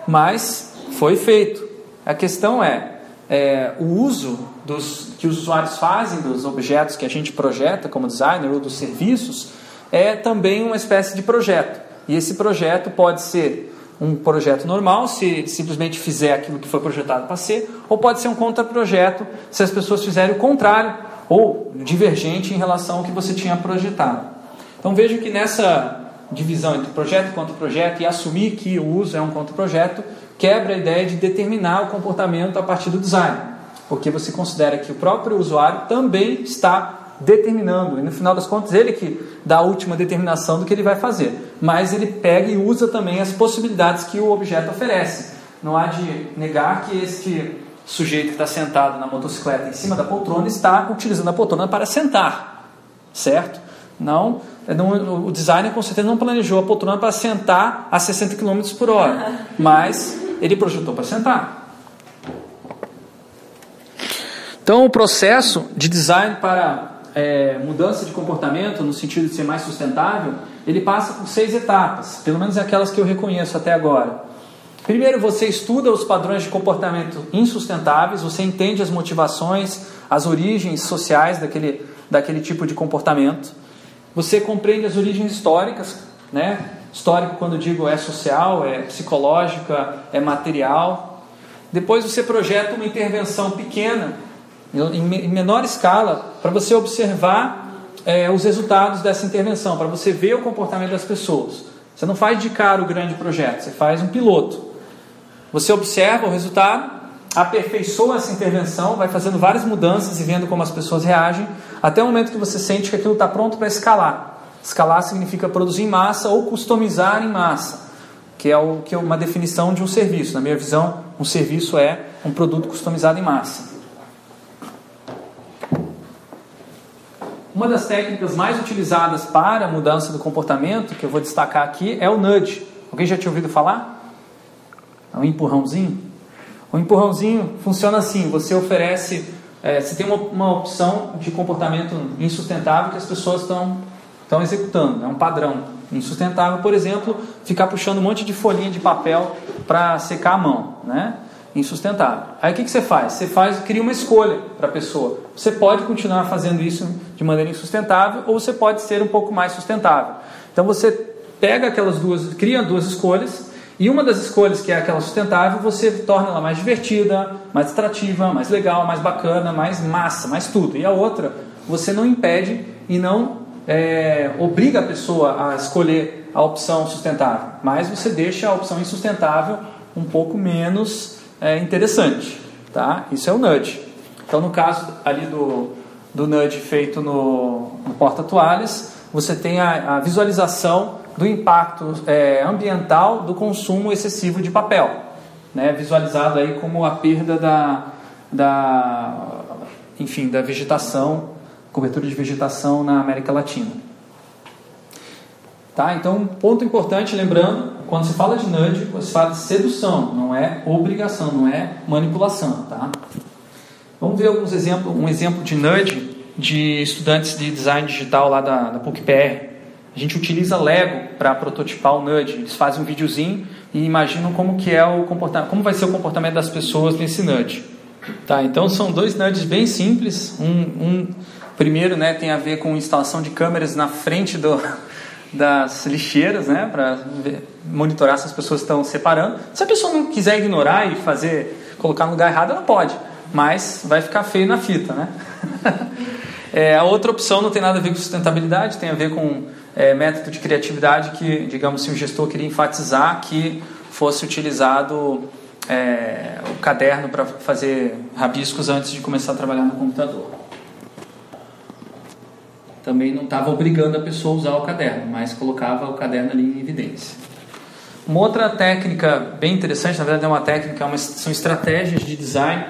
mas 0.07 0.72
foi 0.93 1.15
feito. 1.15 1.67
A 2.05 2.13
questão 2.13 2.63
é, 2.63 2.99
é 3.29 3.73
o 3.79 3.85
uso 3.85 4.39
dos, 4.65 5.09
que 5.17 5.27
os 5.27 5.37
usuários 5.39 5.77
fazem 5.77 6.21
dos 6.21 6.45
objetos 6.45 6.95
que 6.95 7.05
a 7.05 7.09
gente 7.09 7.31
projeta 7.31 7.89
como 7.89 8.07
designer 8.07 8.51
ou 8.51 8.59
dos 8.59 8.77
serviços 8.77 9.49
é 9.91 10.15
também 10.15 10.63
uma 10.63 10.75
espécie 10.75 11.15
de 11.15 11.21
projeto. 11.21 11.81
E 12.07 12.15
esse 12.15 12.35
projeto 12.35 12.89
pode 12.89 13.21
ser 13.21 13.73
um 14.01 14.15
projeto 14.15 14.65
normal, 14.65 15.07
se 15.07 15.47
simplesmente 15.47 15.99
fizer 15.99 16.33
aquilo 16.33 16.59
que 16.59 16.67
foi 16.67 16.79
projetado 16.79 17.27
para 17.27 17.37
ser, 17.37 17.69
ou 17.87 17.97
pode 17.97 18.19
ser 18.19 18.27
um 18.27 18.35
contra-projeto, 18.35 19.25
se 19.51 19.63
as 19.63 19.71
pessoas 19.71 20.03
fizerem 20.03 20.35
o 20.35 20.39
contrário 20.39 20.95
ou 21.29 21.71
divergente 21.75 22.53
em 22.53 22.57
relação 22.57 22.97
ao 22.97 23.03
que 23.03 23.11
você 23.11 23.33
tinha 23.33 23.55
projetado. 23.55 24.27
Então 24.79 24.93
veja 24.93 25.17
que 25.17 25.29
nessa 25.29 26.01
divisão 26.31 26.75
entre 26.75 26.91
projeto 26.91 27.29
e 27.29 27.33
contra-projeto 27.33 28.01
e 28.01 28.05
assumir 28.05 28.51
que 28.51 28.79
o 28.79 28.85
uso 28.85 29.15
é 29.15 29.21
um 29.21 29.29
contra-projeto, 29.29 30.03
quebra 30.37 30.73
a 30.73 30.77
ideia 30.77 31.05
de 31.05 31.15
determinar 31.15 31.83
o 31.83 31.87
comportamento 31.87 32.57
a 32.57 32.63
partir 32.63 32.89
do 32.89 32.97
design, 32.97 33.37
porque 33.87 34.09
você 34.09 34.31
considera 34.31 34.77
que 34.77 34.91
o 34.91 34.95
próprio 34.95 35.37
usuário 35.37 35.81
também 35.87 36.41
está 36.41 36.99
determinando, 37.19 37.99
e 37.99 38.01
no 38.01 38.11
final 38.11 38.35
das 38.35 38.47
contas 38.47 38.73
ele 38.73 38.93
que 38.93 39.19
dá 39.45 39.57
a 39.57 39.61
última 39.61 39.95
determinação 39.95 40.59
do 40.59 40.65
que 40.65 40.73
ele 40.73 40.83
vai 40.83 40.95
fazer, 40.95 41.55
mas 41.61 41.93
ele 41.93 42.07
pega 42.07 42.51
e 42.51 42.57
usa 42.57 42.87
também 42.87 43.21
as 43.21 43.31
possibilidades 43.31 44.05
que 44.05 44.19
o 44.19 44.31
objeto 44.31 44.71
oferece. 44.71 45.33
Não 45.61 45.77
há 45.77 45.87
de 45.87 46.27
negar 46.35 46.85
que 46.85 47.01
este 47.01 47.55
sujeito 47.85 48.27
que 48.27 48.31
está 48.33 48.47
sentado 48.47 48.99
na 48.99 49.07
motocicleta 49.07 49.69
em 49.69 49.73
cima 49.73 49.95
da 49.95 50.03
poltrona 50.03 50.47
está 50.47 50.89
utilizando 50.91 51.29
a 51.29 51.33
poltrona 51.33 51.67
para 51.67 51.85
sentar, 51.85 52.69
certo? 53.13 53.59
Não, 53.99 54.41
não 54.67 55.25
o 55.25 55.31
designer 55.31 55.71
com 55.71 55.81
certeza 55.81 56.07
não 56.07 56.17
planejou 56.17 56.59
a 56.59 56.63
poltrona 56.63 56.97
para 56.97 57.11
sentar 57.11 57.87
a 57.91 57.99
60 57.99 58.35
km 58.35 58.61
por 58.77 58.89
hora, 58.89 59.39
mas 59.57 60.22
ele 60.43 60.57
projetou 60.57 60.93
para 60.93 61.05
sentar. 61.05 61.73
Então, 64.61 64.83
o 64.85 64.89
processo 64.89 65.67
de 65.75 65.87
design 65.87 66.35
para 66.41 66.99
é, 67.15 67.57
mudança 67.59 68.05
de 68.05 68.11
comportamento, 68.11 68.83
no 68.83 68.91
sentido 68.91 69.29
de 69.29 69.33
ser 69.33 69.43
mais 69.43 69.61
sustentável, 69.61 70.33
ele 70.67 70.81
passa 70.81 71.13
por 71.13 71.29
seis 71.29 71.53
etapas, 71.53 72.21
pelo 72.25 72.37
menos 72.37 72.57
aquelas 72.57 72.91
que 72.91 72.99
eu 72.99 73.05
reconheço 73.05 73.55
até 73.55 73.71
agora. 73.71 74.21
Primeiro, 74.85 75.17
você 75.17 75.45
estuda 75.45 75.89
os 75.89 76.03
padrões 76.03 76.43
de 76.43 76.49
comportamento 76.49 77.25
insustentáveis, 77.31 78.21
você 78.21 78.43
entende 78.43 78.81
as 78.81 78.89
motivações, 78.89 79.85
as 80.09 80.25
origens 80.25 80.81
sociais 80.81 81.37
daquele, 81.37 81.85
daquele 82.11 82.41
tipo 82.41 82.67
de 82.67 82.73
comportamento. 82.73 83.53
Você 84.13 84.41
compreende 84.41 84.85
as 84.85 84.97
origens 84.97 85.31
históricas, 85.31 85.99
né? 86.33 86.82
Histórico, 86.93 87.37
quando 87.37 87.57
digo 87.57 87.87
é 87.87 87.97
social, 87.97 88.67
é 88.67 88.83
psicológica, 88.83 89.95
é 90.13 90.19
material. 90.19 91.25
Depois 91.71 92.05
você 92.05 92.21
projeta 92.21 92.75
uma 92.75 92.85
intervenção 92.85 93.49
pequena, 93.51 94.13
em 94.71 95.27
menor 95.27 95.63
escala, 95.63 96.33
para 96.39 96.51
você 96.51 96.75
observar 96.75 97.63
é, 98.05 98.29
os 98.29 98.43
resultados 98.43 99.01
dessa 99.01 99.25
intervenção, 99.25 99.75
para 99.75 99.87
você 99.87 100.11
ver 100.11 100.35
o 100.35 100.41
comportamento 100.41 100.91
das 100.91 101.03
pessoas. 101.03 101.65
Você 101.95 102.05
não 102.05 102.15
faz 102.15 102.39
de 102.39 102.49
cara 102.51 102.81
o 102.81 102.85
grande 102.85 103.15
projeto, 103.15 103.61
você 103.61 103.71
faz 103.71 104.01
um 104.01 104.07
piloto. 104.07 104.73
Você 105.51 105.73
observa 105.73 106.27
o 106.27 106.29
resultado, 106.29 106.91
aperfeiçoa 107.35 108.17
essa 108.17 108.31
intervenção, 108.31 108.95
vai 108.95 109.07
fazendo 109.07 109.39
várias 109.39 109.65
mudanças 109.65 110.19
e 110.19 110.23
vendo 110.23 110.45
como 110.45 110.61
as 110.61 110.71
pessoas 110.71 111.03
reagem, 111.03 111.47
até 111.81 112.03
o 112.03 112.05
momento 112.05 112.31
que 112.31 112.37
você 112.37 112.59
sente 112.59 112.89
que 112.91 112.95
aquilo 112.95 113.13
está 113.13 113.27
pronto 113.27 113.57
para 113.57 113.67
escalar. 113.67 114.32
Escalar 114.63 115.03
significa 115.03 115.49
produzir 115.49 115.83
em 115.83 115.89
massa 115.89 116.29
ou 116.29 116.43
customizar 116.45 117.21
em 117.21 117.27
massa, 117.27 117.89
que 118.37 118.49
é, 118.49 118.57
o, 118.57 118.77
que 118.77 118.95
é 118.95 118.97
uma 118.97 119.17
definição 119.17 119.73
de 119.73 119.83
um 119.83 119.87
serviço. 119.87 120.33
Na 120.33 120.39
minha 120.39 120.55
visão, 120.55 121.03
um 121.19 121.25
serviço 121.25 121.77
é 121.77 122.05
um 122.23 122.31
produto 122.31 122.69
customizado 122.69 123.19
em 123.19 123.21
massa. 123.21 123.73
Uma 127.53 127.67
das 127.67 127.85
técnicas 127.85 128.35
mais 128.35 128.57
utilizadas 128.57 129.25
para 129.25 129.65
a 129.65 129.67
mudança 129.67 130.13
do 130.13 130.17
comportamento, 130.17 130.95
que 130.95 131.03
eu 131.03 131.09
vou 131.09 131.19
destacar 131.19 131.63
aqui, 131.63 131.97
é 131.99 132.09
o 132.09 132.17
nudge. 132.17 132.65
Alguém 132.89 133.05
já 133.05 133.17
tinha 133.17 133.29
ouvido 133.29 133.49
falar? 133.49 134.13
É 135.13 135.17
um 135.17 135.25
empurrãozinho? 135.25 135.99
O 136.71 136.79
empurrãozinho 136.79 137.57
funciona 137.63 137.97
assim: 137.97 138.29
você 138.31 138.55
oferece, 138.55 139.25
é, 139.61 139.81
você 139.81 139.93
tem 139.93 140.05
uma, 140.05 140.15
uma 140.15 140.59
opção 140.59 141.15
de 141.19 141.29
comportamento 141.31 141.93
insustentável 142.17 142.91
que 142.91 142.97
as 142.97 143.05
pessoas 143.05 143.41
estão 143.41 143.77
estão 144.33 144.41
executando, 144.41 145.05
é 145.05 145.07
um 145.07 145.13
padrão 145.13 145.57
insustentável, 145.91 146.59
por 146.59 146.73
exemplo, 146.73 147.15
ficar 147.45 147.67
puxando 147.67 147.99
um 147.99 148.01
monte 148.01 148.25
de 148.25 148.33
folhinha 148.33 148.71
de 148.71 148.79
papel 148.79 149.35
para 149.67 149.99
secar 149.99 150.33
a 150.33 150.37
mão, 150.37 150.75
né? 150.83 151.17
Insustentável. 151.55 152.33
Aí 152.41 152.51
o 152.51 152.55
que, 152.55 152.63
que 152.63 152.71
você 152.71 152.81
faz? 152.81 153.13
Você 153.13 153.27
faz, 153.27 153.59
cria 153.59 153.81
uma 153.81 153.91
escolha 153.91 154.39
para 154.57 154.67
a 154.67 154.71
pessoa. 154.71 155.19
Você 155.35 155.51
pode 155.51 155.83
continuar 155.83 156.25
fazendo 156.25 156.63
isso 156.63 156.89
de 157.15 157.23
maneira 157.23 157.51
insustentável 157.51 158.23
ou 158.25 158.39
você 158.39 158.51
pode 158.51 158.81
ser 158.81 159.03
um 159.03 159.07
pouco 159.07 159.31
mais 159.31 159.51
sustentável. 159.51 160.15
Então 160.51 160.65
você 160.65 160.91
pega 161.39 161.67
aquelas 161.67 161.99
duas, 161.99 162.33
cria 162.33 162.63
duas 162.63 162.85
escolhas 162.85 163.51
e 163.79 163.87
uma 163.87 164.03
das 164.03 164.17
escolhas, 164.17 164.61
que 164.61 164.71
é 164.71 164.77
aquela 164.77 164.99
sustentável, 165.01 165.59
você 165.59 165.91
torna 165.91 166.29
ela 166.29 166.41
mais 166.41 166.57
divertida, 166.57 167.35
mais 167.53 167.71
atrativa, 167.71 168.33
mais 168.33 168.49
legal, 168.49 168.87
mais 168.87 168.99
bacana, 168.99 169.51
mais 169.51 169.79
massa, 169.79 170.27
mais 170.27 170.47
tudo. 170.47 170.75
E 170.75 170.83
a 170.83 170.89
outra, 170.89 171.33
você 171.67 171.93
não 171.93 172.05
impede 172.05 172.65
e 172.89 172.97
não 172.97 173.42
é, 173.67 174.31
obriga 174.39 174.79
a 174.79 174.83
pessoa 174.83 175.49
a 175.49 175.55
escolher 175.55 176.29
a 176.33 176.41
opção 176.41 176.87
sustentável, 176.87 177.49
mas 177.63 177.89
você 177.89 178.09
deixa 178.09 178.49
a 178.49 178.53
opção 178.53 178.79
insustentável 178.79 179.59
um 179.95 180.03
pouco 180.03 180.37
menos 180.37 181.19
é, 181.39 181.57
interessante. 181.57 182.41
Tá? 182.73 183.05
Isso 183.11 183.29
é 183.29 183.33
o 183.33 183.37
nudge. 183.37 183.81
Então, 184.27 184.41
no 184.41 184.49
caso 184.49 184.87
ali 185.05 185.27
do, 185.27 185.73
do 186.13 186.27
nudge 186.27 186.59
feito 186.59 187.01
no, 187.01 187.79
no 187.85 187.93
porta-toalhas, 187.93 188.93
você 189.13 189.35
tem 189.35 189.59
a, 189.59 189.97
a 189.97 189.99
visualização 189.99 191.03
do 191.15 191.27
impacto 191.27 191.93
é, 192.07 192.41
ambiental 192.43 193.21
do 193.21 193.35
consumo 193.35 193.91
excessivo 193.91 194.41
de 194.41 194.49
papel, 194.49 194.89
né? 195.53 195.71
visualizado 195.71 196.39
aí 196.39 196.59
como 196.59 196.83
a 196.83 196.91
perda 196.91 197.37
da, 197.37 197.83
da, 198.31 199.27
enfim, 199.99 200.29
da 200.29 200.41
vegetação, 200.41 201.32
cobertura 201.73 202.07
de 202.07 202.13
vegetação 202.13 202.83
na 202.83 203.01
América 203.01 203.33
Latina. 203.33 203.71
Tá? 205.75 205.95
Então, 205.95 206.25
ponto 206.25 206.63
importante, 206.63 207.15
lembrando, 207.15 207.73
quando 207.87 208.05
se 208.05 208.13
fala 208.13 208.37
de 208.37 208.47
nudge, 208.47 208.85
você 208.85 209.11
fala 209.11 209.31
de 209.31 209.37
sedução, 209.37 210.13
não 210.13 210.35
é 210.35 210.61
obrigação, 210.65 211.31
não 211.31 211.47
é 211.47 211.77
manipulação. 211.87 212.67
Tá? 212.69 212.91
Vamos 213.99 214.19
ver 214.19 214.27
alguns 214.27 214.53
exemplos, 214.53 214.95
um 214.95 215.09
exemplo 215.09 215.43
de 215.43 215.55
nudge 215.55 216.13
de 216.37 216.81
estudantes 216.81 217.37
de 217.37 217.49
design 217.51 217.87
digital 217.87 218.29
lá 218.29 218.41
da, 218.41 218.69
da 218.69 218.79
PUC-PR. 218.79 219.51
A 219.95 219.99
gente 219.99 220.17
utiliza 220.17 220.57
Lego 220.57 221.15
para 221.17 221.35
prototipar 221.35 221.95
o 221.95 222.01
Nudge. 222.01 222.33
Eles 222.33 222.55
fazem 222.55 222.81
um 222.81 222.85
videozinho 222.85 223.47
e 223.71 223.83
imaginam 223.83 224.33
como 224.33 224.57
que 224.57 224.71
é 224.71 224.83
o 224.83 225.03
comportamento, 225.03 225.49
como 225.49 225.61
vai 225.61 225.73
ser 225.73 225.85
o 225.85 225.91
comportamento 225.91 226.33
das 226.33 226.49
pessoas 226.49 226.97
nesse 226.97 227.21
Nudge. 227.21 227.63
Tá, 228.27 228.43
então 228.43 228.67
são 228.67 228.91
dois 228.91 229.15
nudges 229.15 229.43
bem 229.43 229.65
simples. 229.65 230.37
Um, 230.39 230.45
um 230.45 231.07
primeiro, 231.57 231.95
né, 231.95 232.13
tem 232.13 232.31
a 232.31 232.37
ver 232.37 232.57
com 232.57 232.75
instalação 232.75 233.21
de 233.21 233.29
câmeras 233.29 233.75
na 233.75 233.87
frente 233.87 234.37
do, 234.37 234.61
das 235.31 235.85
lixeiras, 235.85 236.47
né, 236.47 236.69
para 236.71 236.99
monitorar 237.65 238.17
se 238.17 238.25
as 238.25 238.31
pessoas 238.31 238.61
estão 238.61 238.83
separando. 238.83 239.39
Se 239.53 239.63
a 239.63 239.65
pessoa 239.65 239.93
não 239.93 240.07
quiser 240.07 240.37
ignorar 240.39 240.91
e 240.91 240.95
fazer, 240.95 241.75
colocar 241.77 242.05
no 242.05 242.11
lugar 242.11 242.31
errado, 242.31 242.51
ela 242.51 242.61
pode, 242.61 242.95
mas 243.33 243.81
vai 243.83 244.01
ficar 244.01 244.23
feio 244.23 244.47
na 244.47 244.57
fita, 244.57 244.93
né? 244.93 245.07
é, 246.53 246.75
a 246.75 246.83
outra 246.83 247.11
opção 247.11 247.41
não 247.41 247.49
tem 247.49 247.61
nada 247.61 247.79
a 247.79 247.81
ver 247.81 247.89
com 247.89 247.95
sustentabilidade, 247.95 248.77
tem 248.77 248.89
a 248.89 248.93
ver 248.93 249.13
com 249.13 249.43
é, 249.75 249.93
método 249.93 250.29
de 250.31 250.39
criatividade 250.39 251.11
que, 251.11 251.45
digamos, 251.47 251.83
se 251.83 251.89
o 251.89 251.95
gestor 251.95 252.27
queria 252.27 252.45
enfatizar 252.45 253.21
que 253.21 253.63
fosse 253.91 254.25
utilizado 254.25 255.29
é, 255.67 256.39
o 256.51 256.59
caderno 256.59 257.09
para 257.09 257.25
fazer 257.25 257.95
rabiscos 258.15 258.69
antes 258.69 258.91
de 258.91 259.01
começar 259.01 259.31
a 259.31 259.35
trabalhar 259.35 259.63
no 259.63 259.71
computador. 259.71 260.42
Também 262.83 263.13
não 263.13 263.23
estava 263.23 263.49
obrigando 263.49 263.97
a 263.97 264.01
pessoa 264.01 264.35
a 264.35 264.37
usar 264.37 264.55
o 264.57 264.61
caderno, 264.61 265.05
mas 265.07 265.33
colocava 265.33 265.89
o 265.89 265.93
caderno 265.93 266.31
ali 266.31 266.43
em 266.43 266.59
evidência. 266.59 267.17
Uma 268.05 268.19
outra 268.19 268.49
técnica 268.49 269.19
bem 269.39 269.53
interessante, 269.53 269.97
na 269.97 270.03
verdade 270.03 270.25
é 270.25 270.27
uma 270.27 270.41
técnica, 270.41 270.83
é 270.83 270.87
uma, 270.87 270.97
são 270.97 271.31
estratégias 271.31 272.03
de 272.03 272.17
design 272.17 272.65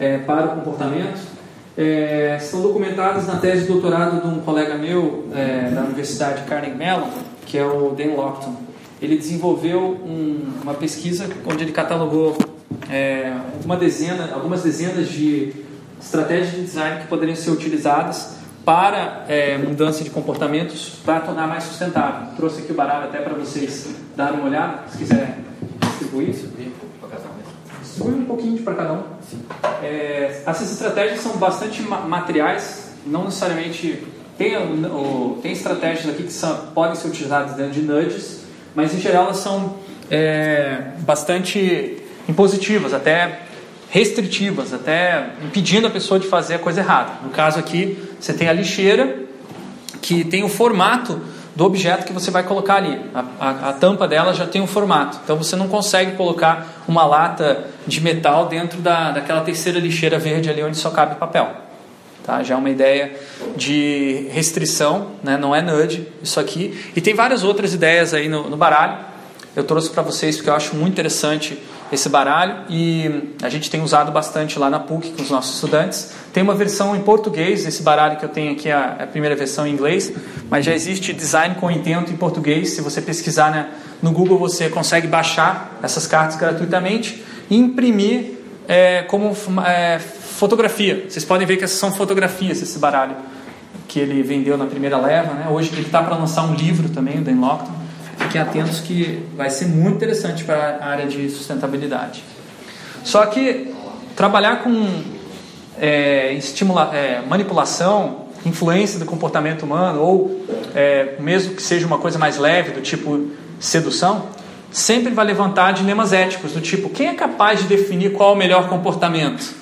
é, 0.00 0.18
para 0.18 0.46
o 0.46 0.48
comportamento 0.56 1.32
é, 1.76 2.38
são 2.40 2.60
documentadas 2.60 3.26
na 3.26 3.36
tese 3.36 3.62
de 3.62 3.68
doutorado 3.68 4.20
de 4.20 4.26
um 4.26 4.40
colega 4.40 4.76
meu 4.76 5.28
é, 5.34 5.70
da 5.70 5.82
Universidade 5.82 6.42
Carnegie 6.42 6.76
Mellon, 6.76 7.08
que 7.46 7.56
é 7.56 7.64
o 7.64 7.90
Dan 7.90 8.14
Lockton. 8.14 8.56
Ele 9.00 9.16
desenvolveu 9.16 9.80
um, 9.80 10.52
uma 10.62 10.74
pesquisa 10.74 11.28
onde 11.46 11.64
ele 11.64 11.72
catalogou 11.72 12.36
é, 12.90 13.34
uma 13.64 13.76
dezena, 13.76 14.30
algumas 14.32 14.62
dezenas 14.62 15.08
de 15.08 15.52
estratégias 16.00 16.52
de 16.52 16.62
design 16.62 17.00
que 17.00 17.06
poderiam 17.08 17.36
ser 17.36 17.50
utilizadas 17.50 18.36
para 18.64 19.24
é, 19.28 19.58
mudança 19.58 20.04
de 20.04 20.10
comportamentos 20.10 21.00
para 21.04 21.20
tornar 21.20 21.46
mais 21.46 21.64
sustentável. 21.64 22.28
Trouxe 22.36 22.62
aqui 22.62 22.72
o 22.72 22.74
baralho 22.74 23.06
até 23.06 23.18
para 23.18 23.34
vocês 23.34 23.94
darem 24.16 24.38
uma 24.38 24.48
olhada, 24.48 24.88
se 24.88 24.98
quiser 24.98 25.38
distribuir. 25.80 26.34
Distribui 27.82 28.14
um 28.14 28.24
pouquinho 28.24 28.62
para 28.62 28.74
cada 28.74 28.92
um. 28.94 29.02
É, 29.82 30.42
essas 30.46 30.70
estratégias 30.70 31.20
são 31.20 31.36
bastante 31.36 31.82
materiais, 31.82 32.92
não 33.04 33.24
necessariamente. 33.24 34.06
Tem, 34.38 34.56
tem 35.42 35.52
estratégias 35.52 36.08
aqui 36.08 36.22
que 36.24 36.32
são, 36.32 36.68
podem 36.74 36.96
ser 36.96 37.08
utilizadas 37.08 37.54
dentro 37.54 37.72
de 37.72 37.82
nudges, 37.82 38.40
mas 38.74 38.94
em 38.94 38.98
geral 38.98 39.24
elas 39.24 39.36
são 39.36 39.76
é, 40.10 40.92
bastante 41.00 42.02
impositivas, 42.28 42.94
até 42.94 43.40
restritivas, 43.92 44.72
até 44.72 45.26
impedindo 45.44 45.86
a 45.86 45.90
pessoa 45.90 46.18
de 46.18 46.26
fazer 46.26 46.54
a 46.54 46.58
coisa 46.58 46.80
errada. 46.80 47.12
No 47.22 47.28
caso 47.28 47.58
aqui, 47.58 48.02
você 48.18 48.32
tem 48.32 48.48
a 48.48 48.52
lixeira 48.52 49.16
que 50.00 50.24
tem 50.24 50.42
o 50.42 50.48
formato 50.48 51.20
do 51.54 51.66
objeto 51.66 52.06
que 52.06 52.12
você 52.12 52.30
vai 52.30 52.42
colocar 52.42 52.76
ali. 52.76 52.98
A, 53.14 53.24
a, 53.38 53.68
a, 53.68 53.72
tampa 53.74 54.08
dela 54.08 54.32
já 54.32 54.46
tem 54.46 54.62
um 54.62 54.66
formato. 54.66 55.20
Então 55.22 55.36
você 55.36 55.54
não 55.56 55.68
consegue 55.68 56.16
colocar 56.16 56.82
uma 56.88 57.04
lata 57.04 57.66
de 57.86 58.00
metal 58.00 58.46
dentro 58.46 58.80
da, 58.80 59.10
daquela 59.10 59.42
terceira 59.42 59.78
lixeira 59.78 60.18
verde 60.18 60.48
ali 60.48 60.62
onde 60.62 60.78
só 60.78 60.88
cabe 60.88 61.16
papel. 61.16 61.54
Tá? 62.24 62.42
Já 62.42 62.54
é 62.54 62.56
uma 62.56 62.70
ideia 62.70 63.14
de 63.54 64.26
restrição, 64.30 65.08
né? 65.22 65.36
não 65.36 65.54
é 65.54 65.60
nudge 65.60 66.08
isso 66.22 66.40
aqui. 66.40 66.82
E 66.96 67.00
tem 67.02 67.12
várias 67.12 67.44
outras 67.44 67.74
ideias 67.74 68.14
aí 68.14 68.26
no, 68.26 68.48
no 68.48 68.56
baralho. 68.56 68.96
Eu 69.54 69.64
trouxe 69.64 69.90
para 69.90 70.02
vocês 70.02 70.36
porque 70.36 70.48
eu 70.48 70.54
acho 70.54 70.74
muito 70.74 70.92
interessante 70.92 71.58
esse 71.92 72.08
baralho 72.08 72.64
e 72.70 73.34
a 73.42 73.50
gente 73.50 73.70
tem 73.70 73.82
usado 73.82 74.10
bastante 74.10 74.58
lá 74.58 74.70
na 74.70 74.80
PUC 74.80 75.10
com 75.10 75.22
os 75.22 75.30
nossos 75.30 75.56
estudantes. 75.56 76.12
Tem 76.32 76.42
uma 76.42 76.54
versão 76.54 76.96
em 76.96 77.00
português, 77.00 77.66
esse 77.66 77.82
baralho 77.82 78.16
que 78.16 78.24
eu 78.24 78.30
tenho 78.30 78.52
aqui 78.52 78.70
é 78.70 78.72
a 78.72 79.06
primeira 79.06 79.36
versão 79.36 79.66
em 79.66 79.72
inglês, 79.72 80.10
mas 80.48 80.64
já 80.64 80.72
existe 80.72 81.12
design 81.12 81.54
com 81.56 81.70
intento 81.70 82.10
em 82.10 82.16
português. 82.16 82.70
Se 82.70 82.80
você 82.80 83.02
pesquisar 83.02 83.50
né, 83.50 83.68
no 84.00 84.10
Google, 84.10 84.38
você 84.38 84.70
consegue 84.70 85.06
baixar 85.06 85.78
essas 85.82 86.06
cartas 86.06 86.36
gratuitamente 86.36 87.22
e 87.50 87.56
imprimir 87.56 88.38
é, 88.66 89.02
como 89.02 89.34
é, 89.66 89.98
fotografia. 89.98 91.04
Vocês 91.08 91.24
podem 91.24 91.46
ver 91.46 91.58
que 91.58 91.64
essas 91.64 91.78
são 91.78 91.92
fotografias, 91.92 92.62
esse 92.62 92.78
baralho 92.78 93.16
que 93.86 94.00
ele 94.00 94.22
vendeu 94.22 94.56
na 94.56 94.64
primeira 94.64 94.96
leva. 94.96 95.34
Né? 95.34 95.46
Hoje 95.50 95.70
ele 95.72 95.82
está 95.82 96.02
para 96.02 96.16
lançar 96.16 96.44
um 96.44 96.54
livro 96.54 96.88
também, 96.88 97.18
o 97.18 97.22
Dan 97.22 97.38
Lockton. 97.38 97.71
Fiquem 98.32 98.40
atentos 98.40 98.80
que 98.80 99.22
vai 99.36 99.50
ser 99.50 99.66
muito 99.66 99.96
interessante 99.96 100.42
para 100.42 100.78
a 100.80 100.86
área 100.86 101.06
de 101.06 101.28
sustentabilidade. 101.28 102.24
Só 103.04 103.26
que 103.26 103.74
trabalhar 104.16 104.62
com 104.62 105.02
é, 105.78 106.32
estimula, 106.32 106.96
é, 106.96 107.20
manipulação, 107.28 108.28
influência 108.46 108.98
do 108.98 109.04
comportamento 109.04 109.64
humano, 109.64 110.00
ou 110.00 110.46
é, 110.74 111.16
mesmo 111.20 111.54
que 111.54 111.62
seja 111.62 111.86
uma 111.86 111.98
coisa 111.98 112.18
mais 112.18 112.38
leve, 112.38 112.70
do 112.70 112.80
tipo 112.80 113.28
sedução, 113.60 114.28
sempre 114.70 115.12
vai 115.12 115.26
levantar 115.26 115.72
dilemas 115.72 116.14
éticos, 116.14 116.52
do 116.52 116.60
tipo: 116.62 116.88
quem 116.88 117.08
é 117.08 117.14
capaz 117.14 117.60
de 117.60 117.66
definir 117.66 118.14
qual 118.14 118.30
é 118.30 118.32
o 118.32 118.36
melhor 118.36 118.66
comportamento? 118.66 119.54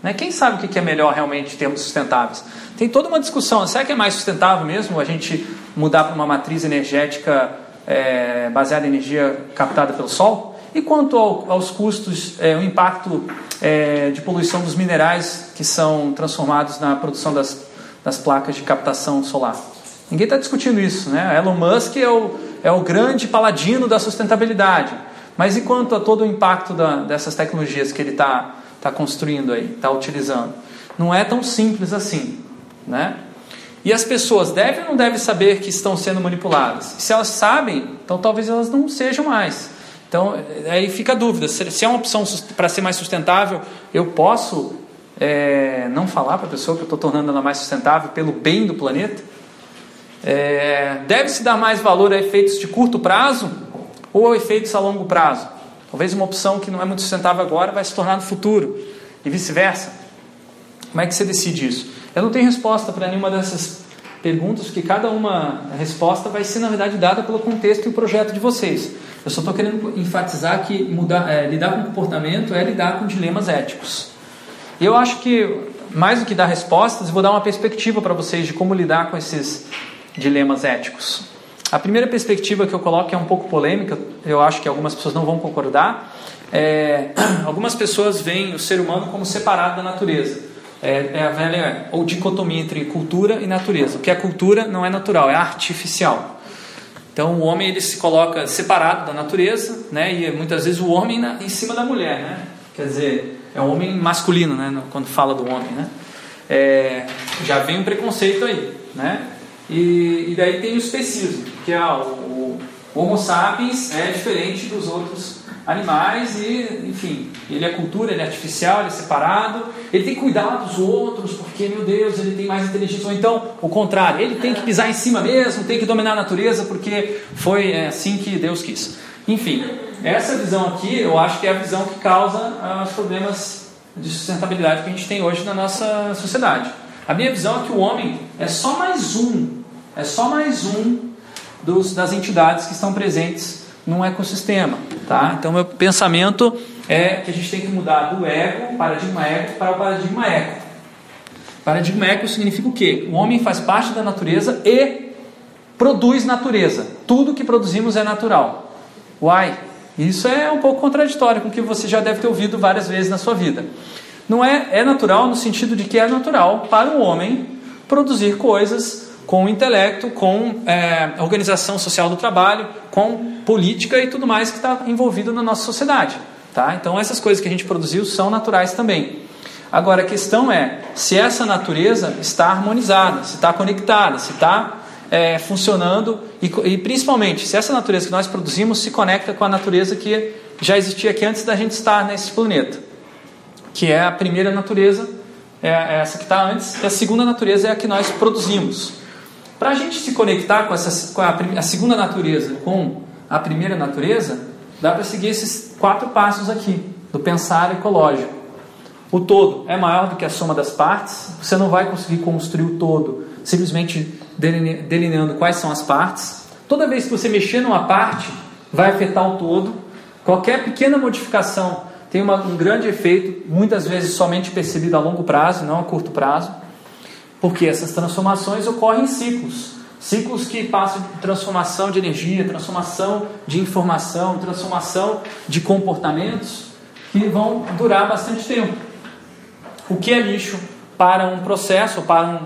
Né? 0.00 0.12
Quem 0.12 0.30
sabe 0.30 0.64
o 0.64 0.68
que 0.68 0.78
é 0.78 0.82
melhor 0.82 1.12
realmente 1.12 1.56
em 1.56 1.58
termos 1.58 1.80
sustentáveis? 1.80 2.44
Tem 2.78 2.88
toda 2.88 3.08
uma 3.08 3.18
discussão: 3.18 3.66
será 3.66 3.84
que 3.84 3.90
é 3.90 3.96
mais 3.96 4.14
sustentável 4.14 4.64
mesmo 4.64 5.00
a 5.00 5.04
gente 5.04 5.44
mudar 5.74 6.04
para 6.04 6.14
uma 6.14 6.24
matriz 6.24 6.62
energética 6.62 7.65
é, 7.86 8.50
baseada 8.50 8.86
em 8.86 8.88
energia 8.88 9.46
captada 9.54 9.92
pelo 9.92 10.08
Sol? 10.08 10.58
E 10.74 10.82
quanto 10.82 11.16
ao, 11.16 11.50
aos 11.50 11.70
custos, 11.70 12.34
é, 12.38 12.56
o 12.56 12.62
impacto 12.62 13.24
é, 13.62 14.10
de 14.10 14.20
poluição 14.20 14.60
dos 14.60 14.74
minerais 14.74 15.52
que 15.54 15.64
são 15.64 16.12
transformados 16.12 16.78
na 16.80 16.96
produção 16.96 17.32
das, 17.32 17.66
das 18.04 18.18
placas 18.18 18.56
de 18.56 18.62
captação 18.62 19.22
solar? 19.24 19.56
Ninguém 20.10 20.24
está 20.24 20.36
discutindo 20.36 20.78
isso, 20.78 21.10
né? 21.10 21.36
Elon 21.36 21.54
Musk 21.54 21.96
é 21.96 22.08
o, 22.08 22.38
é 22.62 22.70
o 22.70 22.80
grande 22.80 23.26
paladino 23.26 23.88
da 23.88 23.98
sustentabilidade. 23.98 24.92
Mas 25.36 25.56
e 25.56 25.62
quanto 25.62 25.94
a 25.94 26.00
todo 26.00 26.24
o 26.24 26.26
impacto 26.26 26.72
da, 26.72 26.96
dessas 26.96 27.34
tecnologias 27.34 27.92
que 27.92 28.00
ele 28.00 28.10
está 28.10 28.54
tá 28.80 28.90
construindo 28.90 29.52
aí, 29.52 29.72
está 29.74 29.90
utilizando? 29.90 30.52
Não 30.98 31.14
é 31.14 31.24
tão 31.24 31.42
simples 31.42 31.92
assim, 31.92 32.40
né? 32.86 33.16
E 33.86 33.92
as 33.92 34.02
pessoas 34.02 34.50
devem 34.50 34.80
ou 34.80 34.88
não 34.88 34.96
devem 34.96 35.16
saber 35.16 35.60
que 35.60 35.70
estão 35.70 35.96
sendo 35.96 36.20
manipuladas? 36.20 36.96
Se 36.98 37.12
elas 37.12 37.28
sabem, 37.28 37.88
então 38.04 38.18
talvez 38.18 38.48
elas 38.48 38.68
não 38.68 38.88
sejam 38.88 39.26
mais. 39.26 39.70
Então, 40.08 40.34
aí 40.68 40.90
fica 40.90 41.12
a 41.12 41.14
dúvida: 41.14 41.46
se 41.46 41.84
é 41.84 41.88
uma 41.88 41.98
opção 41.98 42.24
para 42.56 42.68
ser 42.68 42.80
mais 42.80 42.96
sustentável, 42.96 43.60
eu 43.94 44.06
posso 44.06 44.74
é, 45.20 45.86
não 45.92 46.08
falar 46.08 46.36
para 46.38 46.48
a 46.48 46.50
pessoa 46.50 46.76
que 46.76 46.82
eu 46.82 46.86
estou 46.86 46.98
tornando 46.98 47.30
ela 47.30 47.40
mais 47.40 47.58
sustentável 47.58 48.10
pelo 48.10 48.32
bem 48.32 48.66
do 48.66 48.74
planeta? 48.74 49.22
É, 50.24 51.02
Deve-se 51.06 51.44
dar 51.44 51.56
mais 51.56 51.78
valor 51.78 52.12
a 52.12 52.18
efeitos 52.18 52.58
de 52.58 52.66
curto 52.66 52.98
prazo 52.98 53.48
ou 54.12 54.32
a 54.32 54.36
efeitos 54.36 54.74
a 54.74 54.80
longo 54.80 55.04
prazo? 55.04 55.46
Talvez 55.92 56.12
uma 56.12 56.24
opção 56.24 56.58
que 56.58 56.72
não 56.72 56.82
é 56.82 56.84
muito 56.84 57.02
sustentável 57.02 57.40
agora 57.40 57.70
vai 57.70 57.84
se 57.84 57.94
tornar 57.94 58.16
no 58.16 58.22
futuro 58.22 58.76
e 59.24 59.30
vice-versa. 59.30 59.92
Como 60.90 61.00
é 61.00 61.06
que 61.06 61.14
você 61.14 61.24
decide 61.24 61.68
isso? 61.68 61.94
Eu 62.16 62.22
não 62.22 62.30
tenho 62.30 62.46
resposta 62.46 62.92
para 62.92 63.08
nenhuma 63.08 63.30
dessas 63.30 63.82
perguntas, 64.22 64.64
porque 64.64 64.80
cada 64.80 65.10
uma 65.10 65.64
resposta 65.78 66.30
vai 66.30 66.44
ser, 66.44 66.60
na 66.60 66.70
verdade, 66.70 66.96
dada 66.96 67.22
pelo 67.22 67.38
contexto 67.38 67.84
e 67.84 67.88
o 67.90 67.92
projeto 67.92 68.32
de 68.32 68.40
vocês. 68.40 68.92
Eu 69.22 69.30
só 69.30 69.42
estou 69.42 69.52
querendo 69.52 69.92
enfatizar 70.00 70.66
que 70.66 70.82
mudar, 70.82 71.30
é, 71.30 71.46
lidar 71.46 71.72
com 71.72 71.82
comportamento 71.82 72.54
é 72.54 72.64
lidar 72.64 73.00
com 73.00 73.06
dilemas 73.06 73.50
éticos. 73.50 74.12
E 74.80 74.86
eu 74.86 74.96
acho 74.96 75.18
que, 75.18 75.60
mais 75.90 76.20
do 76.20 76.24
que 76.24 76.34
dar 76.34 76.46
respostas, 76.46 77.10
vou 77.10 77.22
dar 77.22 77.32
uma 77.32 77.42
perspectiva 77.42 78.00
para 78.00 78.14
vocês 78.14 78.46
de 78.46 78.54
como 78.54 78.72
lidar 78.72 79.10
com 79.10 79.18
esses 79.18 79.66
dilemas 80.16 80.64
éticos. 80.64 81.24
A 81.70 81.78
primeira 81.78 82.06
perspectiva 82.06 82.66
que 82.66 82.72
eu 82.72 82.80
coloco 82.80 83.14
é 83.14 83.18
um 83.18 83.26
pouco 83.26 83.46
polêmica, 83.50 83.98
eu 84.24 84.40
acho 84.40 84.62
que 84.62 84.68
algumas 84.68 84.94
pessoas 84.94 85.14
não 85.14 85.26
vão 85.26 85.38
concordar. 85.38 86.16
É, 86.50 87.10
algumas 87.44 87.74
pessoas 87.74 88.22
veem 88.22 88.54
o 88.54 88.58
ser 88.58 88.80
humano 88.80 89.08
como 89.08 89.26
separado 89.26 89.76
da 89.76 89.82
natureza. 89.82 90.45
É, 90.86 91.10
é, 91.14 91.22
a 91.24 91.30
velha 91.30 91.88
ou 91.90 92.04
dicotomia 92.04 92.60
entre 92.60 92.84
cultura 92.84 93.42
e 93.42 93.46
natureza. 93.46 93.98
O 93.98 94.00
que 94.00 94.08
é 94.08 94.14
cultura 94.14 94.68
não 94.68 94.86
é 94.86 94.88
natural, 94.88 95.28
é 95.28 95.34
artificial. 95.34 96.40
Então 97.12 97.34
o 97.34 97.40
homem 97.40 97.70
ele 97.70 97.80
se 97.80 97.96
coloca 97.96 98.46
separado 98.46 99.06
da 99.06 99.12
natureza, 99.12 99.88
né? 99.90 100.14
E 100.14 100.30
muitas 100.30 100.64
vezes 100.64 100.80
o 100.80 100.86
homem 100.88 101.18
na, 101.18 101.42
em 101.42 101.48
cima 101.48 101.74
da 101.74 101.82
mulher, 101.82 102.20
né? 102.20 102.38
Quer 102.76 102.84
dizer, 102.84 103.42
é 103.52 103.60
o 103.60 103.66
homem 103.66 103.96
masculino, 103.96 104.54
né? 104.54 104.80
Quando 104.92 105.06
fala 105.06 105.34
do 105.34 105.44
homem, 105.50 105.72
né? 105.72 105.88
É, 106.48 107.06
já 107.44 107.58
vem 107.58 107.80
um 107.80 107.82
preconceito 107.82 108.44
aí, 108.44 108.72
né? 108.94 109.26
E, 109.68 110.26
e 110.28 110.34
daí 110.36 110.60
tem 110.60 110.74
o 110.74 110.78
especismo, 110.78 111.46
que 111.64 111.72
é 111.72 111.84
o, 111.84 112.06
o 112.44 112.60
Homo 112.94 113.18
sapiens 113.18 113.92
é 113.92 114.12
diferente 114.12 114.66
dos 114.66 114.86
outros 114.86 115.45
animais 115.66 116.38
e, 116.38 116.86
enfim, 116.88 117.30
ele 117.50 117.64
é 117.64 117.70
cultura, 117.70 118.12
ele 118.12 118.22
é 118.22 118.24
artificial, 118.24 118.80
ele 118.80 118.88
é 118.88 118.90
separado, 118.90 119.64
ele 119.92 120.04
tem 120.04 120.14
que 120.14 120.20
cuidar 120.20 120.64
dos 120.64 120.78
outros, 120.78 121.32
porque, 121.32 121.68
meu 121.68 121.84
Deus, 121.84 122.18
ele 122.18 122.36
tem 122.36 122.46
mais 122.46 122.68
inteligência. 122.68 123.06
Ou 123.06 123.12
então, 123.12 123.42
o 123.60 123.68
contrário, 123.68 124.20
ele 124.20 124.36
tem 124.36 124.54
que 124.54 124.62
pisar 124.62 124.88
em 124.88 124.92
cima 124.92 125.20
mesmo, 125.20 125.64
tem 125.64 125.78
que 125.78 125.86
dominar 125.86 126.12
a 126.12 126.16
natureza, 126.16 126.66
porque 126.66 127.20
foi 127.34 127.72
é, 127.72 127.88
assim 127.88 128.18
que 128.18 128.38
Deus 128.38 128.62
quis. 128.62 128.98
Enfim, 129.26 129.64
essa 130.04 130.36
visão 130.36 130.68
aqui, 130.68 131.00
eu 131.00 131.18
acho 131.18 131.40
que 131.40 131.48
é 131.48 131.50
a 131.50 131.54
visão 131.54 131.84
que 131.84 131.98
causa 131.98 132.52
os 132.84 132.92
problemas 132.92 133.66
de 133.96 134.08
sustentabilidade 134.08 134.82
que 134.82 134.90
a 134.90 134.92
gente 134.92 135.08
tem 135.08 135.22
hoje 135.22 135.42
na 135.42 135.54
nossa 135.54 136.14
sociedade. 136.14 136.70
A 137.08 137.14
minha 137.14 137.30
visão 137.30 137.62
é 137.62 137.66
que 137.66 137.72
o 137.72 137.78
homem 137.78 138.20
é 138.38 138.46
só 138.46 138.78
mais 138.78 139.16
um, 139.16 139.62
é 139.96 140.04
só 140.04 140.28
mais 140.28 140.64
um 140.64 141.10
dos, 141.62 141.94
das 141.94 142.12
entidades 142.12 142.66
que 142.66 142.74
estão 142.74 142.92
presentes 142.92 143.64
num 143.86 144.04
ecossistema. 144.04 144.78
Tá? 145.06 145.36
Então, 145.38 145.52
meu 145.52 145.64
pensamento 145.64 146.56
é 146.88 147.20
que 147.24 147.30
a 147.30 147.34
gente 147.34 147.50
tem 147.50 147.60
que 147.60 147.68
mudar 147.68 148.14
do 148.14 148.26
ego, 148.26 148.76
paradigma 148.76 149.26
ego, 149.26 149.52
para 149.52 149.72
o 149.72 149.78
paradigma 149.78 150.26
eco. 150.26 150.62
Paradigma 151.64 152.06
eco 152.06 152.28
significa 152.28 152.68
o 152.68 152.72
quê? 152.72 153.08
O 153.10 153.14
homem 153.14 153.38
faz 153.38 153.60
parte 153.60 153.92
da 153.92 154.02
natureza 154.02 154.62
e 154.64 155.12
produz 155.78 156.24
natureza. 156.24 156.86
Tudo 157.06 157.34
que 157.34 157.44
produzimos 157.44 157.96
é 157.96 158.02
natural. 158.02 158.74
Uai, 159.20 159.56
isso 159.98 160.28
é 160.28 160.50
um 160.50 160.58
pouco 160.58 160.80
contraditório 160.80 161.40
com 161.40 161.48
o 161.48 161.50
que 161.50 161.60
você 161.60 161.88
já 161.88 162.00
deve 162.00 162.20
ter 162.20 162.26
ouvido 162.26 162.58
várias 162.58 162.88
vezes 162.88 163.10
na 163.10 163.18
sua 163.18 163.34
vida. 163.34 163.64
Não 164.28 164.44
é, 164.44 164.68
é 164.72 164.84
natural 164.84 165.28
no 165.28 165.36
sentido 165.36 165.76
de 165.76 165.84
que 165.84 165.98
é 165.98 166.08
natural 166.08 166.66
para 166.68 166.90
o 166.90 167.00
homem 167.00 167.46
produzir 167.88 168.36
coisas 168.36 169.05
com 169.26 169.48
intelecto, 169.48 170.10
com 170.10 170.62
é, 170.66 171.14
organização 171.18 171.78
social 171.78 172.08
do 172.08 172.16
trabalho, 172.16 172.68
com 172.90 173.40
política 173.44 173.98
e 173.98 174.06
tudo 174.06 174.26
mais 174.26 174.50
que 174.50 174.56
está 174.56 174.82
envolvido 174.86 175.32
na 175.32 175.42
nossa 175.42 175.64
sociedade. 175.64 176.16
Tá? 176.54 176.74
Então, 176.74 176.98
essas 176.98 177.20
coisas 177.20 177.42
que 177.42 177.48
a 177.48 177.50
gente 177.50 177.64
produziu 177.64 178.04
são 178.04 178.30
naturais 178.30 178.72
também. 178.72 179.26
Agora, 179.70 180.02
a 180.02 180.06
questão 180.06 180.50
é 180.50 180.78
se 180.94 181.18
essa 181.18 181.44
natureza 181.44 182.16
está 182.20 182.46
harmonizada, 182.46 183.24
se 183.24 183.34
está 183.34 183.52
conectada, 183.52 184.18
se 184.18 184.32
está 184.32 184.78
é, 185.10 185.38
funcionando 185.38 186.20
e, 186.40 186.46
e, 186.64 186.78
principalmente, 186.78 187.46
se 187.46 187.56
essa 187.56 187.72
natureza 187.72 188.06
que 188.06 188.12
nós 188.12 188.26
produzimos 188.26 188.78
se 188.78 188.90
conecta 188.90 189.34
com 189.34 189.44
a 189.44 189.48
natureza 189.48 189.96
que 189.96 190.34
já 190.60 190.78
existia 190.78 191.10
aqui 191.10 191.24
antes 191.24 191.44
da 191.44 191.54
gente 191.56 191.72
estar 191.72 192.06
nesse 192.06 192.30
planeta, 192.30 192.78
que 193.74 193.90
é 193.90 194.02
a 194.02 194.12
primeira 194.12 194.50
natureza, 194.50 195.08
é 195.62 196.00
essa 196.00 196.16
que 196.16 196.24
está 196.24 196.42
antes, 196.44 196.80
e 196.82 196.86
a 196.86 196.90
segunda 196.90 197.24
natureza 197.24 197.68
é 197.68 197.70
a 197.72 197.76
que 197.76 197.88
nós 197.88 198.08
produzimos. 198.10 199.05
Para 199.58 199.70
a 199.70 199.74
gente 199.74 199.98
se 199.98 200.12
conectar 200.12 200.64
com, 200.64 200.74
essa, 200.74 201.14
com 201.14 201.22
a, 201.22 201.30
a, 201.56 201.62
segunda 201.62 201.96
natureza, 201.96 202.54
com 202.64 203.02
a 203.28 203.38
primeira 203.38 203.76
natureza, 203.76 204.38
dá 204.80 204.92
para 204.92 205.04
seguir 205.04 205.28
esses 205.28 205.74
quatro 205.78 206.08
passos 206.10 206.50
aqui, 206.50 206.82
do 207.12 207.18
pensar 207.18 207.72
ecológico. 207.72 208.34
O 209.10 209.20
todo 209.20 209.64
é 209.68 209.76
maior 209.76 210.08
do 210.08 210.16
que 210.16 210.24
a 210.24 210.30
soma 210.30 210.54
das 210.54 210.70
partes, 210.70 211.30
você 211.40 211.56
não 211.56 211.68
vai 211.68 211.90
conseguir 211.90 212.18
construir 212.18 212.64
o 212.64 212.78
todo 212.78 213.26
simplesmente 213.46 214.12
delineando 214.36 215.34
quais 215.34 215.56
são 215.56 215.70
as 215.70 215.80
partes. 215.80 216.46
Toda 216.68 216.88
vez 216.88 217.04
que 217.04 217.10
você 217.10 217.28
mexer 217.28 217.60
numa 217.60 217.84
parte, 217.84 218.28
vai 218.72 218.90
afetar 218.90 219.26
o 219.26 219.38
todo. 219.38 219.72
Qualquer 220.24 220.64
pequena 220.64 220.98
modificação 220.98 221.84
tem 222.10 222.20
uma, 222.20 222.44
um 222.44 222.56
grande 222.56 222.88
efeito, 222.88 223.48
muitas 223.48 223.86
vezes 223.86 224.14
somente 224.14 224.50
percebido 224.50 224.96
a 224.96 225.00
longo 225.00 225.22
prazo, 225.22 225.64
não 225.64 225.78
a 225.78 225.84
curto 225.84 226.10
prazo. 226.10 226.50
Porque 227.40 227.66
essas 227.66 227.92
transformações 227.92 228.66
ocorrem 228.66 229.04
em 229.04 229.06
ciclos. 229.06 229.76
Ciclos 230.00 230.46
que 230.46 230.64
passam 230.64 231.02
de 231.02 231.08
transformação 231.20 231.90
de 231.90 231.98
energia, 231.98 232.46
transformação 232.46 233.26
de 233.46 233.60
informação, 233.60 234.38
transformação 234.38 235.20
de 235.48 235.60
comportamentos 235.60 236.66
que 237.12 237.20
vão 237.28 237.64
durar 237.76 238.08
bastante 238.08 238.44
tempo. 238.44 238.74
O 239.88 239.96
que 239.96 240.12
é 240.12 240.20
lixo 240.20 240.58
para 240.96 241.26
um 241.28 241.38
processo, 241.38 242.02
para 242.02 242.40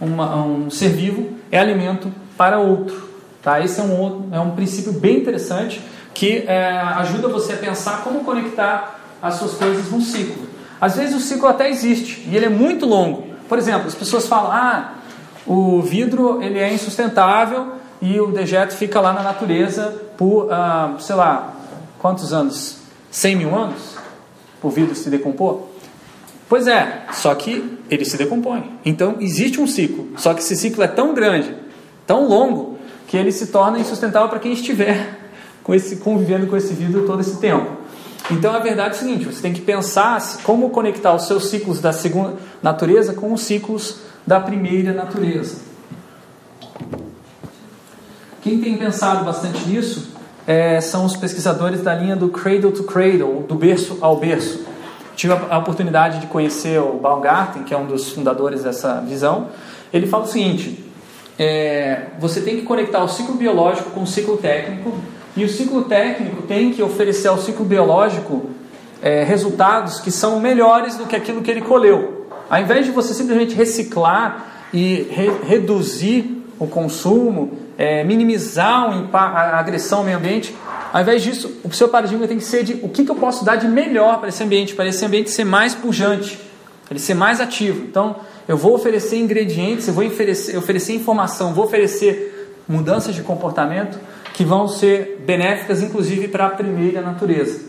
um, 0.00 0.06
uma, 0.06 0.36
um 0.36 0.70
ser 0.70 0.90
vivo, 0.90 1.36
é 1.50 1.58
alimento 1.58 2.12
para 2.36 2.58
outro. 2.58 3.08
Tá? 3.42 3.60
Esse 3.60 3.80
é 3.80 3.82
um, 3.82 4.28
é 4.32 4.40
um 4.40 4.50
princípio 4.50 4.92
bem 4.92 5.18
interessante 5.18 5.80
que 6.12 6.44
é, 6.46 6.78
ajuda 6.96 7.28
você 7.28 7.54
a 7.54 7.56
pensar 7.56 8.02
como 8.02 8.24
conectar 8.24 9.00
as 9.22 9.34
suas 9.34 9.54
coisas 9.54 9.90
num 9.90 10.00
ciclo. 10.00 10.48
Às 10.80 10.96
vezes 10.96 11.14
o 11.14 11.20
ciclo 11.20 11.48
até 11.48 11.68
existe 11.68 12.26
e 12.28 12.36
ele 12.36 12.46
é 12.46 12.50
muito 12.50 12.86
longo, 12.86 13.29
por 13.50 13.58
exemplo, 13.58 13.88
as 13.88 13.96
pessoas 13.96 14.28
falam: 14.28 14.52
ah, 14.52 14.94
o 15.44 15.82
vidro 15.82 16.40
ele 16.40 16.60
é 16.60 16.72
insustentável 16.72 17.72
e 18.00 18.20
o 18.20 18.28
dejeto 18.28 18.76
fica 18.76 19.00
lá 19.00 19.12
na 19.12 19.24
natureza 19.24 19.92
por, 20.16 20.52
ah, 20.52 20.94
sei 21.00 21.16
lá, 21.16 21.52
quantos 21.98 22.32
anos? 22.32 22.78
100 23.10 23.36
mil 23.36 23.58
anos? 23.58 23.96
O 24.62 24.70
vidro 24.70 24.94
se 24.94 25.10
decompor? 25.10 25.62
Pois 26.48 26.68
é, 26.68 27.06
só 27.12 27.34
que 27.34 27.76
ele 27.90 28.04
se 28.04 28.16
decompõe. 28.16 28.78
Então 28.84 29.16
existe 29.18 29.60
um 29.60 29.66
ciclo, 29.66 30.10
só 30.16 30.32
que 30.32 30.40
esse 30.40 30.54
ciclo 30.54 30.84
é 30.84 30.88
tão 30.88 31.12
grande, 31.12 31.52
tão 32.06 32.28
longo, 32.28 32.78
que 33.08 33.16
ele 33.16 33.32
se 33.32 33.48
torna 33.48 33.80
insustentável 33.80 34.28
para 34.28 34.38
quem 34.38 34.52
estiver 34.52 35.18
com 35.64 35.74
esse, 35.74 35.96
convivendo 35.96 36.46
com 36.46 36.56
esse 36.56 36.72
vidro 36.72 37.04
todo 37.04 37.20
esse 37.20 37.38
tempo. 37.38 37.79
Então 38.30 38.54
a 38.54 38.58
verdade 38.58 38.94
é 38.94 38.96
o 38.96 38.98
seguinte: 38.98 39.24
você 39.24 39.42
tem 39.42 39.52
que 39.52 39.60
pensar 39.60 40.20
como 40.42 40.70
conectar 40.70 41.14
os 41.14 41.26
seus 41.26 41.48
ciclos 41.48 41.80
da 41.80 41.92
segunda 41.92 42.36
natureza 42.62 43.12
com 43.12 43.32
os 43.32 43.42
ciclos 43.42 44.00
da 44.26 44.38
primeira 44.40 44.92
natureza. 44.92 45.56
Quem 48.42 48.60
tem 48.60 48.76
pensado 48.76 49.24
bastante 49.24 49.68
nisso 49.68 50.10
é, 50.46 50.80
são 50.80 51.04
os 51.04 51.16
pesquisadores 51.16 51.82
da 51.82 51.94
linha 51.94 52.16
do 52.16 52.28
cradle 52.28 52.72
to 52.72 52.84
cradle, 52.84 53.44
do 53.46 53.54
berço 53.54 53.98
ao 54.00 54.16
berço. 54.16 54.64
Tive 55.14 55.34
a 55.34 55.58
oportunidade 55.58 56.20
de 56.20 56.26
conhecer 56.28 56.80
o 56.80 56.94
Baumgarten, 56.94 57.64
que 57.64 57.74
é 57.74 57.76
um 57.76 57.86
dos 57.86 58.10
fundadores 58.12 58.62
dessa 58.62 59.00
visão. 59.02 59.48
Ele 59.92 60.06
fala 60.06 60.24
o 60.24 60.26
seguinte: 60.26 60.82
é, 61.38 62.06
você 62.18 62.40
tem 62.40 62.56
que 62.56 62.62
conectar 62.62 63.02
o 63.02 63.08
ciclo 63.08 63.34
biológico 63.34 63.90
com 63.90 64.02
o 64.02 64.06
ciclo 64.06 64.38
técnico, 64.38 64.94
e 65.36 65.44
o 65.44 65.48
ciclo 65.48 65.84
técnico 65.84 66.42
tem 66.42 66.72
que 66.72 66.82
oferecer 66.82 67.28
ao 67.28 67.38
ciclo 67.38 67.64
biológico 67.64 68.50
é, 69.02 69.22
resultados 69.22 70.00
que 70.00 70.10
são 70.10 70.40
melhores 70.40 70.96
do 70.96 71.06
que 71.06 71.16
aquilo 71.16 71.40
que 71.42 71.50
ele 71.50 71.62
colheu. 71.62 72.26
Ao 72.48 72.60
invés 72.60 72.84
de 72.84 72.92
você 72.92 73.14
simplesmente 73.14 73.54
reciclar 73.54 74.68
e 74.74 75.06
re 75.10 75.30
reduzir 75.46 76.44
o 76.58 76.66
consumo, 76.66 77.52
é, 77.78 78.04
minimizar 78.04 79.08
a 79.12 79.58
agressão 79.58 80.00
ao 80.00 80.04
meio 80.04 80.18
ambiente, 80.18 80.54
ao 80.92 81.00
invés 81.00 81.22
disso, 81.22 81.60
o 81.64 81.72
seu 81.72 81.88
paradigma 81.88 82.26
tem 82.26 82.36
que 82.36 82.44
ser 82.44 82.64
de 82.64 82.74
o 82.82 82.88
que, 82.88 83.04
que 83.04 83.10
eu 83.10 83.14
posso 83.14 83.44
dar 83.44 83.56
de 83.56 83.68
melhor 83.68 84.18
para 84.18 84.28
esse 84.28 84.42
ambiente, 84.42 84.74
para 84.74 84.86
esse 84.88 85.04
ambiente 85.04 85.30
ser 85.30 85.44
mais 85.44 85.74
pujante, 85.74 86.36
para 86.84 86.94
ele 86.94 87.00
ser 87.00 87.14
mais 87.14 87.40
ativo. 87.40 87.84
Então, 87.84 88.16
eu 88.48 88.56
vou 88.56 88.74
oferecer 88.74 89.16
ingredientes, 89.16 89.86
eu 89.86 89.94
vou 89.94 90.04
oferecer, 90.04 90.58
oferecer 90.58 90.94
informação, 90.94 91.54
vou 91.54 91.64
oferecer 91.64 92.58
mudanças 92.68 93.14
de 93.14 93.22
comportamento 93.22 93.98
que 94.40 94.44
vão 94.46 94.66
ser 94.66 95.22
benéficas, 95.26 95.82
inclusive, 95.82 96.26
para 96.26 96.46
a 96.46 96.48
primeira 96.48 97.02
natureza. 97.02 97.60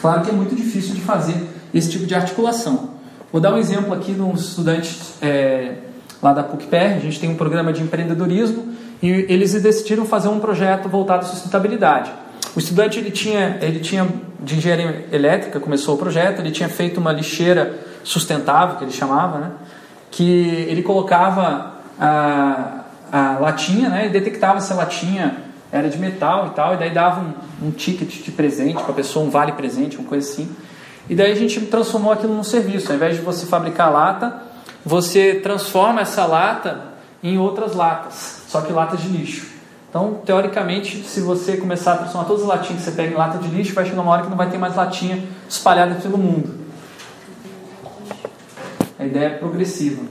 Claro 0.00 0.22
que 0.22 0.30
é 0.30 0.32
muito 0.32 0.54
difícil 0.54 0.94
de 0.94 1.00
fazer 1.00 1.34
esse 1.74 1.90
tipo 1.90 2.06
de 2.06 2.14
articulação. 2.14 2.90
Vou 3.32 3.40
dar 3.40 3.52
um 3.52 3.58
exemplo 3.58 3.92
aqui 3.92 4.12
de 4.12 4.22
um 4.22 4.34
estudante 4.34 4.96
é, 5.20 5.78
lá 6.22 6.32
da 6.32 6.44
PUC-PR, 6.44 6.94
a 6.94 7.00
gente 7.00 7.18
tem 7.18 7.28
um 7.28 7.34
programa 7.34 7.72
de 7.72 7.82
empreendedorismo 7.82 8.72
e 9.02 9.08
eles 9.28 9.52
decidiram 9.60 10.06
fazer 10.06 10.28
um 10.28 10.38
projeto 10.38 10.88
voltado 10.88 11.24
à 11.24 11.28
sustentabilidade. 11.28 12.12
O 12.54 12.60
estudante 12.60 13.00
ele 13.00 13.10
tinha, 13.10 13.58
ele 13.60 13.80
tinha 13.80 14.06
de 14.38 14.54
engenharia 14.54 15.06
elétrica, 15.10 15.58
começou 15.58 15.96
o 15.96 15.98
projeto, 15.98 16.38
ele 16.38 16.52
tinha 16.52 16.68
feito 16.68 17.00
uma 17.00 17.10
lixeira 17.10 17.80
sustentável, 18.04 18.76
que 18.76 18.84
ele 18.84 18.92
chamava, 18.92 19.38
né? 19.38 19.50
que 20.08 20.68
ele 20.68 20.84
colocava 20.84 21.72
a, 21.98 22.84
a 23.10 23.38
latinha 23.38 23.88
né? 23.88 24.06
e 24.06 24.08
detectava 24.08 24.60
se 24.60 24.72
a 24.72 24.76
latinha 24.76 25.44
era 25.70 25.88
de 25.88 25.98
metal 25.98 26.48
e 26.48 26.50
tal, 26.50 26.74
e 26.74 26.76
daí 26.76 26.90
dava 26.90 27.20
um, 27.20 27.68
um 27.68 27.70
ticket 27.70 28.22
de 28.22 28.30
presente 28.30 28.82
para 28.82 28.92
a 28.92 28.94
pessoa, 28.94 29.26
um 29.26 29.30
vale 29.30 29.52
presente, 29.52 29.96
uma 29.96 30.08
coisa 30.08 30.28
assim. 30.28 30.48
E 31.08 31.14
daí 31.14 31.32
a 31.32 31.34
gente 31.34 31.60
transformou 31.66 32.12
aquilo 32.12 32.34
num 32.34 32.44
serviço. 32.44 32.90
Ao 32.90 32.96
invés 32.96 33.16
de 33.16 33.22
você 33.22 33.46
fabricar 33.46 33.92
lata, 33.92 34.42
você 34.84 35.34
transforma 35.34 36.00
essa 36.00 36.24
lata 36.26 36.94
em 37.22 37.38
outras 37.38 37.74
latas, 37.74 38.44
só 38.48 38.60
que 38.60 38.72
latas 38.72 39.00
de 39.00 39.08
lixo. 39.08 39.46
Então, 39.88 40.20
teoricamente, 40.24 41.02
se 41.04 41.20
você 41.20 41.56
começar 41.56 41.94
a 41.94 41.96
transformar 41.98 42.26
todas 42.26 42.42
as 42.42 42.48
latinhas 42.48 42.84
que 42.84 42.90
você 42.90 42.96
pega 42.96 43.12
em 43.12 43.16
lata 43.16 43.38
de 43.38 43.48
lixo, 43.48 43.72
vai 43.72 43.84
chegar 43.84 44.02
uma 44.02 44.12
hora 44.12 44.22
que 44.22 44.28
não 44.28 44.36
vai 44.36 44.50
ter 44.50 44.58
mais 44.58 44.76
latinha 44.76 45.24
espalhada 45.48 45.94
pelo 45.96 46.18
mundo. 46.18 46.66
A 48.98 49.04
ideia 49.04 49.26
é 49.26 49.30
progressiva. 49.30 50.02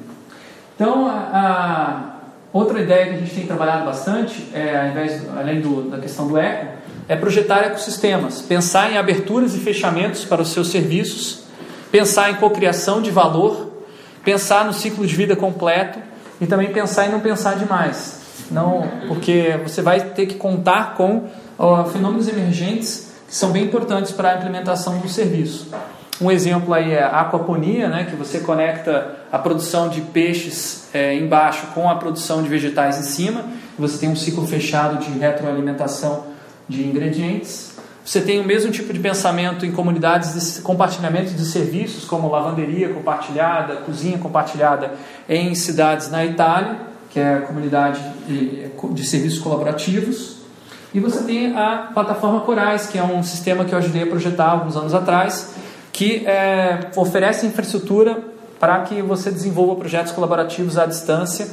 Então, 0.75 1.07
a, 1.07 1.13
a 1.13 2.14
outra 2.57 2.79
ideia 2.79 3.07
que 3.07 3.15
a 3.15 3.17
gente 3.17 3.35
tem 3.35 3.45
trabalhado 3.45 3.85
bastante, 3.85 4.47
é, 4.53 4.79
ao 4.79 4.87
invés, 4.87 5.21
além 5.35 5.59
do, 5.59 5.89
da 5.89 5.97
questão 5.97 6.25
do 6.25 6.37
eco, 6.37 6.67
é 7.07 7.15
projetar 7.15 7.65
ecossistemas, 7.65 8.41
pensar 8.41 8.91
em 8.91 8.97
aberturas 8.97 9.53
e 9.53 9.59
fechamentos 9.59 10.23
para 10.23 10.41
os 10.41 10.49
seus 10.49 10.69
serviços, 10.69 11.43
pensar 11.91 12.31
em 12.31 12.35
cocriação 12.35 13.01
de 13.01 13.11
valor, 13.11 13.83
pensar 14.23 14.63
no 14.63 14.73
ciclo 14.73 15.05
de 15.05 15.13
vida 15.15 15.35
completo 15.35 15.99
e 16.39 16.47
também 16.47 16.71
pensar 16.71 17.07
em 17.07 17.11
não 17.11 17.19
pensar 17.19 17.55
demais. 17.55 18.21
Não, 18.49 18.87
porque 19.07 19.59
você 19.63 19.81
vai 19.81 19.99
ter 19.99 20.25
que 20.25 20.35
contar 20.35 20.93
com 20.95 21.27
ó, 21.57 21.83
fenômenos 21.85 22.27
emergentes 22.27 23.13
que 23.27 23.35
são 23.35 23.51
bem 23.51 23.65
importantes 23.65 24.11
para 24.11 24.31
a 24.31 24.35
implementação 24.35 24.99
do 24.99 25.09
serviço. 25.09 25.71
Um 26.21 26.31
exemplo 26.31 26.73
aí 26.73 26.93
é 26.93 27.03
a 27.03 27.21
aquaponia, 27.21 27.89
né, 27.89 28.05
que 28.09 28.15
você 28.15 28.39
conecta 28.39 29.24
a 29.31 29.39
produção 29.39 29.89
de 29.89 30.01
peixes 30.01 30.87
é, 30.93 31.15
embaixo 31.15 31.67
com 31.73 31.89
a 31.89 31.95
produção 31.95 32.41
de 32.41 32.49
vegetais 32.49 32.99
em 32.99 33.03
cima. 33.03 33.45
Você 33.77 33.97
tem 33.97 34.09
um 34.09 34.15
ciclo 34.15 34.47
fechado 34.47 35.03
de 35.03 35.17
retroalimentação 35.17 36.27
de 36.67 36.83
ingredientes. 36.87 37.75
Você 38.03 38.21
tem 38.21 38.39
o 38.39 38.43
mesmo 38.43 38.71
tipo 38.71 38.93
de 38.93 38.99
pensamento 38.99 39.65
em 39.65 39.71
comunidades 39.71 40.55
de 40.55 40.61
compartilhamento 40.61 41.33
de 41.33 41.43
serviços, 41.43 42.05
como 42.05 42.29
lavanderia 42.29 42.89
compartilhada, 42.89 43.77
cozinha 43.77 44.17
compartilhada 44.17 44.93
em 45.27 45.55
cidades 45.55 46.11
na 46.11 46.23
Itália, 46.23 46.77
que 47.09 47.19
é 47.19 47.35
a 47.35 47.41
comunidade 47.41 47.99
de, 48.27 48.69
de 48.93 49.05
serviços 49.05 49.39
colaborativos. 49.39 50.35
E 50.93 50.99
você 50.99 51.23
tem 51.23 51.57
a 51.57 51.89
plataforma 51.93 52.41
Corais, 52.41 52.85
que 52.85 52.97
é 52.97 53.03
um 53.03 53.23
sistema 53.23 53.65
que 53.65 53.73
eu 53.73 53.79
ajudei 53.79 54.03
a 54.03 54.07
projetar 54.07 54.51
alguns 54.51 54.77
anos 54.77 54.93
atrás, 54.93 55.55
que 55.91 56.25
é, 56.27 56.91
oferece 56.95 57.45
infraestrutura 57.45 58.34
para 58.65 58.79
que 58.79 58.99
você 58.99 59.29
desenvolva 59.29 59.75
projetos 59.75 60.11
colaborativos 60.11 60.75
à 60.75 60.87
distância 60.87 61.47